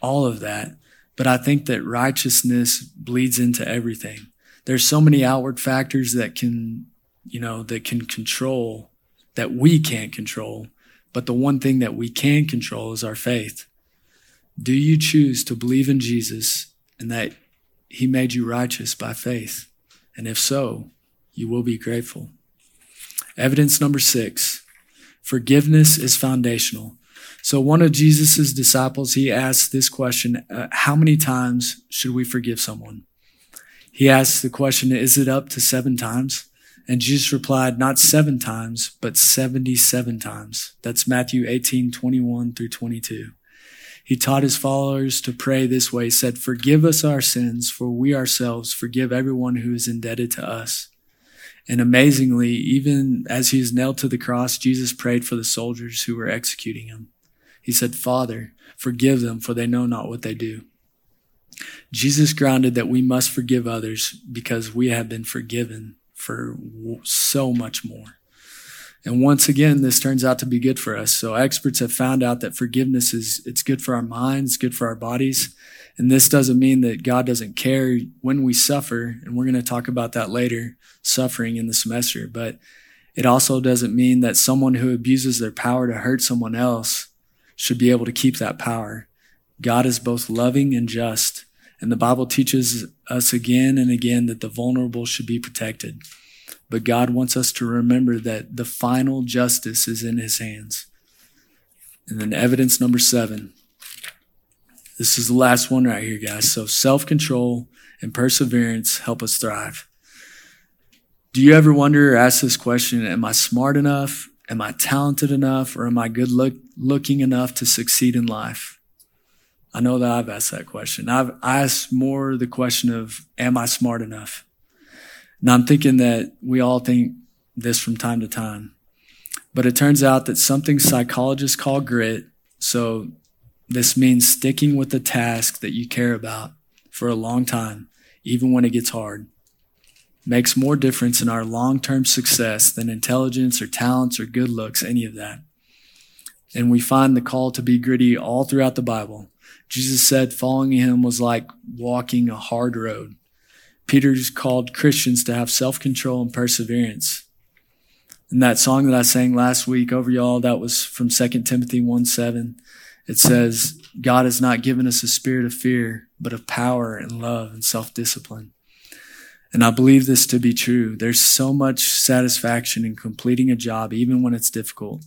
all 0.00 0.24
of 0.24 0.38
that. 0.38 0.76
But 1.16 1.26
I 1.26 1.36
think 1.36 1.66
that 1.66 1.82
righteousness 1.82 2.80
bleeds 2.80 3.40
into 3.40 3.66
everything. 3.66 4.28
There's 4.66 4.86
so 4.86 5.00
many 5.00 5.24
outward 5.24 5.58
factors 5.58 6.12
that 6.12 6.36
can, 6.36 6.86
you 7.26 7.40
know, 7.40 7.64
that 7.64 7.82
can 7.82 8.02
control 8.02 8.90
that 9.34 9.52
we 9.52 9.78
can't 9.78 10.12
control. 10.12 10.68
But 11.12 11.26
the 11.26 11.32
one 11.32 11.60
thing 11.60 11.78
that 11.78 11.94
we 11.94 12.08
can 12.08 12.46
control 12.46 12.92
is 12.92 13.04
our 13.04 13.14
faith. 13.14 13.66
Do 14.60 14.72
you 14.72 14.98
choose 14.98 15.44
to 15.44 15.56
believe 15.56 15.88
in 15.88 16.00
Jesus 16.00 16.66
and 16.98 17.10
that 17.10 17.34
he 17.94 18.06
made 18.06 18.34
you 18.34 18.44
righteous 18.44 18.94
by 18.94 19.12
faith. 19.12 19.68
And 20.16 20.26
if 20.26 20.38
so, 20.38 20.90
you 21.32 21.48
will 21.48 21.62
be 21.62 21.78
grateful. 21.78 22.30
Evidence 23.36 23.80
number 23.80 23.98
six 23.98 24.62
forgiveness 25.22 25.96
is 25.96 26.16
foundational. 26.16 26.96
So 27.40 27.60
one 27.60 27.82
of 27.82 27.92
Jesus' 27.92 28.52
disciples, 28.52 29.14
he 29.14 29.30
asked 29.30 29.72
this 29.72 29.88
question, 29.88 30.44
uh, 30.50 30.68
how 30.70 30.96
many 30.96 31.16
times 31.16 31.82
should 31.88 32.14
we 32.14 32.24
forgive 32.24 32.60
someone? 32.60 33.04
He 33.90 34.08
asked 34.08 34.42
the 34.42 34.50
question, 34.50 34.92
is 34.92 35.16
it 35.16 35.28
up 35.28 35.48
to 35.50 35.60
seven 35.60 35.96
times? 35.96 36.46
And 36.86 37.00
Jesus 37.00 37.32
replied, 37.32 37.78
not 37.78 37.98
seven 37.98 38.38
times, 38.38 38.96
but 39.00 39.16
77 39.16 40.18
times. 40.18 40.74
That's 40.82 41.08
Matthew 41.08 41.48
18, 41.48 41.90
21 41.90 42.52
through 42.52 42.68
22. 42.68 43.30
He 44.04 44.16
taught 44.16 44.42
his 44.42 44.58
followers 44.58 45.22
to 45.22 45.32
pray 45.32 45.66
this 45.66 45.90
way. 45.90 46.10
Said, 46.10 46.36
forgive 46.36 46.84
us 46.84 47.02
our 47.02 47.22
sins, 47.22 47.70
for 47.70 47.88
we 47.88 48.14
ourselves 48.14 48.74
forgive 48.74 49.12
everyone 49.12 49.56
who 49.56 49.72
is 49.72 49.88
indebted 49.88 50.30
to 50.32 50.46
us. 50.46 50.88
And 51.66 51.80
amazingly, 51.80 52.50
even 52.50 53.24
as 53.30 53.50
he 53.50 53.60
was 53.60 53.72
nailed 53.72 53.96
to 53.98 54.08
the 54.08 54.18
cross, 54.18 54.58
Jesus 54.58 54.92
prayed 54.92 55.26
for 55.26 55.36
the 55.36 55.44
soldiers 55.44 56.04
who 56.04 56.16
were 56.16 56.28
executing 56.28 56.88
him. 56.88 57.08
He 57.62 57.72
said, 57.72 57.94
Father, 57.94 58.52
forgive 58.76 59.22
them, 59.22 59.40
for 59.40 59.54
they 59.54 59.66
know 59.66 59.86
not 59.86 60.08
what 60.08 60.20
they 60.20 60.34
do. 60.34 60.64
Jesus 61.90 62.34
grounded 62.34 62.74
that 62.74 62.88
we 62.88 63.00
must 63.00 63.30
forgive 63.30 63.66
others 63.66 64.20
because 64.30 64.74
we 64.74 64.90
have 64.90 65.08
been 65.08 65.24
forgiven 65.24 65.96
for 66.24 66.56
so 67.04 67.52
much 67.52 67.84
more. 67.84 68.18
And 69.04 69.22
once 69.22 69.50
again, 69.50 69.82
this 69.82 70.00
turns 70.00 70.24
out 70.24 70.38
to 70.38 70.46
be 70.46 70.58
good 70.58 70.80
for 70.80 70.96
us. 70.96 71.12
So 71.12 71.34
experts 71.34 71.80
have 71.80 71.92
found 71.92 72.22
out 72.22 72.40
that 72.40 72.56
forgiveness 72.56 73.12
is, 73.12 73.42
it's 73.44 73.62
good 73.62 73.82
for 73.82 73.94
our 73.94 74.02
minds, 74.02 74.56
good 74.56 74.74
for 74.74 74.88
our 74.88 74.94
bodies. 74.94 75.54
And 75.98 76.10
this 76.10 76.28
doesn't 76.28 76.58
mean 76.58 76.80
that 76.80 77.02
God 77.02 77.26
doesn't 77.26 77.54
care 77.54 77.98
when 78.22 78.42
we 78.42 78.54
suffer. 78.54 79.16
And 79.22 79.36
we're 79.36 79.44
going 79.44 79.54
to 79.54 79.62
talk 79.62 79.88
about 79.88 80.12
that 80.12 80.30
later, 80.30 80.78
suffering 81.02 81.56
in 81.56 81.66
the 81.66 81.74
semester. 81.74 82.26
But 82.26 82.58
it 83.14 83.26
also 83.26 83.60
doesn't 83.60 83.94
mean 83.94 84.20
that 84.20 84.38
someone 84.38 84.76
who 84.76 84.94
abuses 84.94 85.38
their 85.38 85.52
power 85.52 85.86
to 85.86 85.94
hurt 85.94 86.22
someone 86.22 86.54
else 86.54 87.08
should 87.56 87.78
be 87.78 87.90
able 87.90 88.06
to 88.06 88.12
keep 88.12 88.38
that 88.38 88.58
power. 88.58 89.06
God 89.60 89.84
is 89.84 89.98
both 89.98 90.30
loving 90.30 90.74
and 90.74 90.88
just. 90.88 91.44
And 91.84 91.92
the 91.92 91.96
Bible 91.96 92.24
teaches 92.24 92.86
us 93.10 93.34
again 93.34 93.76
and 93.76 93.90
again 93.90 94.24
that 94.24 94.40
the 94.40 94.48
vulnerable 94.48 95.04
should 95.04 95.26
be 95.26 95.38
protected. 95.38 96.00
But 96.70 96.82
God 96.82 97.10
wants 97.10 97.36
us 97.36 97.52
to 97.52 97.66
remember 97.66 98.18
that 98.20 98.56
the 98.56 98.64
final 98.64 99.20
justice 99.20 99.86
is 99.86 100.02
in 100.02 100.16
his 100.16 100.38
hands. 100.38 100.86
And 102.08 102.18
then 102.18 102.32
evidence 102.32 102.80
number 102.80 102.98
seven. 102.98 103.52
This 104.96 105.18
is 105.18 105.28
the 105.28 105.34
last 105.34 105.70
one 105.70 105.84
right 105.84 106.02
here, 106.02 106.16
guys. 106.16 106.50
So 106.50 106.64
self 106.64 107.04
control 107.04 107.68
and 108.00 108.14
perseverance 108.14 109.00
help 109.00 109.22
us 109.22 109.36
thrive. 109.36 109.86
Do 111.34 111.42
you 111.42 111.52
ever 111.52 111.74
wonder 111.74 112.14
or 112.14 112.16
ask 112.16 112.40
this 112.40 112.56
question 112.56 113.06
Am 113.06 113.26
I 113.26 113.32
smart 113.32 113.76
enough? 113.76 114.30
Am 114.48 114.62
I 114.62 114.72
talented 114.72 115.30
enough? 115.30 115.76
Or 115.76 115.86
am 115.86 115.98
I 115.98 116.08
good 116.08 116.30
look, 116.30 116.54
looking 116.78 117.20
enough 117.20 117.52
to 117.56 117.66
succeed 117.66 118.16
in 118.16 118.24
life? 118.24 118.80
I 119.76 119.80
know 119.80 119.98
that 119.98 120.10
I've 120.10 120.28
asked 120.28 120.52
that 120.52 120.66
question. 120.66 121.08
I've 121.08 121.32
asked 121.42 121.92
more 121.92 122.36
the 122.36 122.46
question 122.46 122.94
of, 122.94 123.26
am 123.36 123.58
I 123.58 123.66
smart 123.66 124.02
enough? 124.02 124.46
Now 125.42 125.54
I'm 125.54 125.66
thinking 125.66 125.96
that 125.96 126.32
we 126.40 126.60
all 126.60 126.78
think 126.78 127.12
this 127.56 127.80
from 127.80 127.96
time 127.96 128.20
to 128.20 128.28
time, 128.28 128.76
but 129.52 129.66
it 129.66 129.74
turns 129.74 130.02
out 130.02 130.26
that 130.26 130.38
something 130.38 130.78
psychologists 130.78 131.56
call 131.56 131.80
grit. 131.80 132.26
So 132.60 133.08
this 133.68 133.96
means 133.96 134.28
sticking 134.28 134.76
with 134.76 134.90
the 134.90 135.00
task 135.00 135.60
that 135.60 135.74
you 135.74 135.88
care 135.88 136.14
about 136.14 136.52
for 136.90 137.08
a 137.08 137.14
long 137.16 137.44
time, 137.44 137.88
even 138.22 138.52
when 138.52 138.64
it 138.64 138.72
gets 138.72 138.90
hard. 138.90 139.26
Makes 140.24 140.56
more 140.56 140.76
difference 140.76 141.20
in 141.20 141.28
our 141.28 141.44
long-term 141.44 142.04
success 142.04 142.72
than 142.72 142.88
intelligence 142.88 143.60
or 143.60 143.66
talents 143.66 144.18
or 144.18 144.24
good 144.24 144.48
looks, 144.48 144.82
any 144.82 145.04
of 145.04 145.14
that. 145.16 145.40
And 146.54 146.70
we 146.70 146.80
find 146.80 147.16
the 147.16 147.20
call 147.20 147.50
to 147.50 147.60
be 147.60 147.78
gritty 147.78 148.16
all 148.16 148.44
throughout 148.44 148.76
the 148.76 148.82
Bible. 148.82 149.28
Jesus 149.68 150.06
said 150.06 150.32
following 150.32 150.72
him 150.72 151.02
was 151.02 151.20
like 151.20 151.48
walking 151.76 152.28
a 152.28 152.36
hard 152.36 152.76
road. 152.76 153.16
Peter's 153.86 154.30
called 154.30 154.74
Christians 154.74 155.24
to 155.24 155.34
have 155.34 155.50
self 155.50 155.78
control 155.78 156.22
and 156.22 156.32
perseverance. 156.32 157.24
And 158.30 158.42
that 158.42 158.58
song 158.58 158.86
that 158.86 158.98
I 158.98 159.02
sang 159.02 159.34
last 159.34 159.66
week 159.66 159.92
over 159.92 160.10
y'all, 160.10 160.40
that 160.40 160.58
was 160.58 160.84
from 160.84 161.08
2 161.08 161.28
Timothy 161.42 161.80
1 161.80 162.04
7. 162.04 162.56
It 163.06 163.18
says, 163.18 163.80
God 164.00 164.24
has 164.24 164.40
not 164.40 164.62
given 164.62 164.86
us 164.86 165.02
a 165.02 165.08
spirit 165.08 165.44
of 165.44 165.52
fear, 165.52 166.08
but 166.18 166.32
of 166.32 166.46
power 166.46 166.96
and 166.96 167.12
love 167.12 167.52
and 167.52 167.64
self 167.64 167.92
discipline. 167.92 168.52
And 169.52 169.62
I 169.62 169.70
believe 169.70 170.06
this 170.06 170.26
to 170.28 170.40
be 170.40 170.52
true. 170.52 170.96
There's 170.96 171.20
so 171.20 171.52
much 171.52 171.80
satisfaction 171.80 172.84
in 172.84 172.96
completing 172.96 173.50
a 173.50 173.56
job, 173.56 173.92
even 173.92 174.22
when 174.22 174.34
it's 174.34 174.50
difficult. 174.50 175.04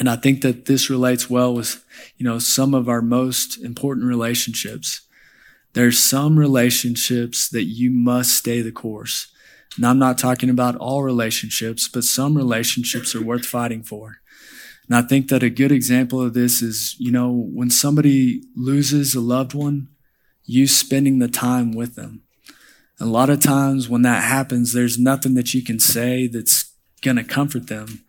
And 0.00 0.08
I 0.08 0.16
think 0.16 0.40
that 0.40 0.64
this 0.64 0.88
relates 0.88 1.28
well 1.28 1.54
with, 1.54 1.84
you 2.16 2.24
know, 2.24 2.38
some 2.38 2.72
of 2.72 2.88
our 2.88 3.02
most 3.02 3.62
important 3.62 4.06
relationships. 4.06 5.02
There's 5.74 5.98
some 6.02 6.38
relationships 6.38 7.50
that 7.50 7.64
you 7.64 7.90
must 7.90 8.34
stay 8.34 8.62
the 8.62 8.72
course. 8.72 9.30
And 9.76 9.86
I'm 9.86 9.98
not 9.98 10.16
talking 10.16 10.48
about 10.48 10.74
all 10.76 11.02
relationships, 11.02 11.86
but 11.86 12.04
some 12.04 12.34
relationships 12.34 13.14
are 13.14 13.22
worth 13.22 13.44
fighting 13.44 13.82
for. 13.82 14.16
And 14.88 14.96
I 14.96 15.02
think 15.06 15.28
that 15.28 15.42
a 15.42 15.50
good 15.50 15.70
example 15.70 16.20
of 16.22 16.32
this 16.32 16.62
is, 16.62 16.96
you 16.98 17.12
know, 17.12 17.30
when 17.30 17.68
somebody 17.68 18.42
loses 18.56 19.14
a 19.14 19.20
loved 19.20 19.52
one, 19.52 19.88
you 20.44 20.66
spending 20.66 21.18
the 21.18 21.28
time 21.28 21.72
with 21.72 21.94
them. 21.94 22.22
a 22.98 23.06
lot 23.06 23.30
of 23.30 23.40
times 23.40 23.88
when 23.88 24.02
that 24.02 24.22
happens, 24.24 24.72
there's 24.72 24.98
nothing 24.98 25.34
that 25.34 25.54
you 25.54 25.62
can 25.62 25.78
say 25.78 26.26
that's 26.26 26.74
going 27.02 27.16
to 27.16 27.24
comfort 27.24 27.68
them 27.68 28.02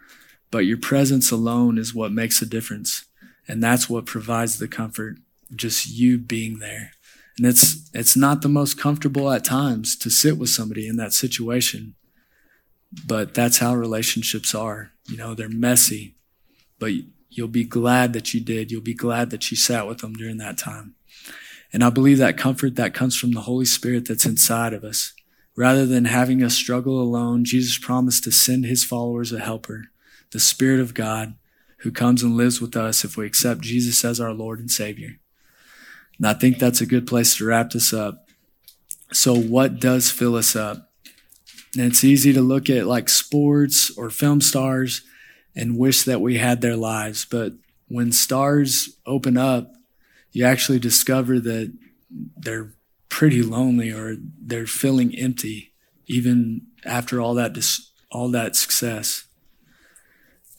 but 0.51 0.65
your 0.65 0.77
presence 0.77 1.31
alone 1.31 1.77
is 1.77 1.95
what 1.95 2.11
makes 2.11 2.41
a 2.41 2.45
difference. 2.45 3.05
And 3.47 3.63
that's 3.63 3.89
what 3.89 4.05
provides 4.05 4.59
the 4.59 4.67
comfort, 4.67 5.17
just 5.55 5.89
you 5.89 6.17
being 6.17 6.59
there. 6.59 6.91
And 7.37 7.47
it's, 7.47 7.89
it's 7.93 8.15
not 8.15 8.41
the 8.41 8.49
most 8.49 8.77
comfortable 8.77 9.31
at 9.31 9.45
times 9.45 9.95
to 9.97 10.09
sit 10.09 10.37
with 10.37 10.49
somebody 10.49 10.87
in 10.87 10.97
that 10.97 11.13
situation. 11.13 11.95
But 13.05 13.33
that's 13.33 13.59
how 13.59 13.73
relationships 13.73 14.53
are. 14.53 14.91
You 15.07 15.17
know, 15.17 15.33
they're 15.33 15.49
messy, 15.49 16.15
but 16.77 16.91
you'll 17.29 17.47
be 17.47 17.63
glad 17.63 18.11
that 18.13 18.33
you 18.33 18.41
did. 18.41 18.69
You'll 18.69 18.81
be 18.81 18.93
glad 18.93 19.29
that 19.29 19.49
you 19.49 19.57
sat 19.57 19.87
with 19.87 19.99
them 19.99 20.13
during 20.13 20.37
that 20.37 20.57
time. 20.57 20.95
And 21.73 21.83
I 21.85 21.89
believe 21.89 22.17
that 22.17 22.37
comfort 22.37 22.75
that 22.75 22.93
comes 22.93 23.17
from 23.17 23.31
the 23.31 23.41
Holy 23.41 23.65
Spirit 23.65 24.07
that's 24.07 24.25
inside 24.25 24.73
of 24.73 24.83
us. 24.83 25.13
Rather 25.55 25.85
than 25.85 26.05
having 26.05 26.43
us 26.43 26.53
struggle 26.53 27.01
alone, 27.01 27.45
Jesus 27.45 27.77
promised 27.77 28.25
to 28.25 28.31
send 28.31 28.65
his 28.65 28.83
followers 28.83 29.31
a 29.31 29.39
helper 29.39 29.85
the 30.31 30.39
Spirit 30.39 30.79
of 30.79 30.93
God 30.93 31.35
who 31.79 31.91
comes 31.91 32.23
and 32.23 32.37
lives 32.37 32.61
with 32.61 32.75
us 32.75 33.03
if 33.03 33.17
we 33.17 33.25
accept 33.25 33.61
Jesus 33.61 34.05
as 34.05 34.19
our 34.19 34.33
Lord 34.33 34.59
and 34.59 34.69
Savior. 34.69 35.19
And 36.17 36.27
I 36.27 36.33
think 36.33 36.59
that's 36.59 36.81
a 36.81 36.85
good 36.85 37.07
place 37.07 37.35
to 37.37 37.45
wrap 37.45 37.71
this 37.71 37.93
up. 37.93 38.29
So, 39.11 39.35
what 39.35 39.79
does 39.79 40.11
fill 40.11 40.35
us 40.35 40.55
up? 40.55 40.91
And 41.75 41.85
it's 41.85 42.03
easy 42.03 42.33
to 42.33 42.41
look 42.41 42.69
at 42.69 42.85
like 42.85 43.09
sports 43.09 43.95
or 43.97 44.09
film 44.09 44.41
stars 44.41 45.01
and 45.55 45.77
wish 45.77 46.03
that 46.03 46.21
we 46.21 46.37
had 46.37 46.61
their 46.61 46.75
lives. 46.75 47.25
But 47.25 47.53
when 47.87 48.11
stars 48.11 48.97
open 49.05 49.37
up, 49.37 49.73
you 50.31 50.45
actually 50.45 50.79
discover 50.79 51.39
that 51.39 51.73
they're 52.37 52.73
pretty 53.09 53.41
lonely 53.41 53.91
or 53.91 54.15
they're 54.39 54.67
feeling 54.67 55.15
empty 55.15 55.73
even 56.05 56.61
after 56.85 57.21
all 57.21 57.33
that 57.35 57.53
dis- 57.53 57.91
all 58.11 58.29
that 58.29 58.55
success. 58.55 59.25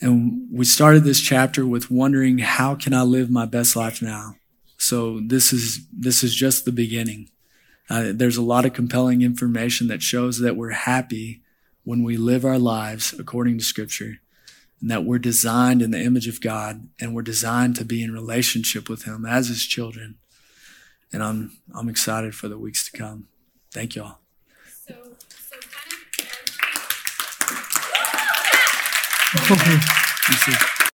And 0.03 0.49
we 0.51 0.65
started 0.65 1.05
this 1.05 1.21
chapter 1.21 1.65
with 1.65 1.91
wondering 1.91 2.39
how 2.39 2.75
can 2.75 2.93
I 2.93 3.03
live 3.03 3.31
my 3.31 3.47
best 3.47 3.77
life 3.77 4.03
now? 4.03 4.35
So 4.77 5.21
this 5.21 5.53
is 5.53 5.87
this 5.93 6.25
is 6.25 6.35
just 6.35 6.65
the 6.65 6.73
beginning. 6.73 7.31
Uh, 7.89 8.11
there's 8.13 8.37
a 8.37 8.43
lot 8.43 8.67
of 8.67 8.73
compelling 8.73 9.23
information 9.23 9.87
that 9.89 10.03
shows 10.03 10.41
that 10.41 10.57
we're 10.57 10.71
happy 10.71 11.43
when 11.85 12.03
we 12.03 12.17
live 12.17 12.45
our 12.45 12.59
lives 12.59 13.15
according 13.17 13.59
to 13.59 13.65
Scripture, 13.65 14.19
and 14.81 14.91
that 14.91 15.05
we're 15.05 15.19
designed 15.19 15.83
in 15.83 15.93
the 15.93 16.03
image 16.03 16.27
of 16.27 16.41
God, 16.41 16.89
and 17.01 17.15
we're 17.15 17.23
designed 17.23 17.77
to 17.77 17.85
be 17.85 18.03
in 18.03 18.13
relationship 18.13 18.89
with 18.89 19.05
Him 19.05 19.25
as 19.25 19.47
His 19.49 19.65
children. 19.65 20.17
And 21.13 21.23
I'm 21.23 21.59
I'm 21.73 21.89
excited 21.89 22.35
for 22.35 22.49
the 22.49 22.59
weeks 22.59 22.91
to 22.91 22.99
come. 22.99 23.29
Thank 23.71 23.95
y'all. 23.95 24.22
Oh, 29.35 30.82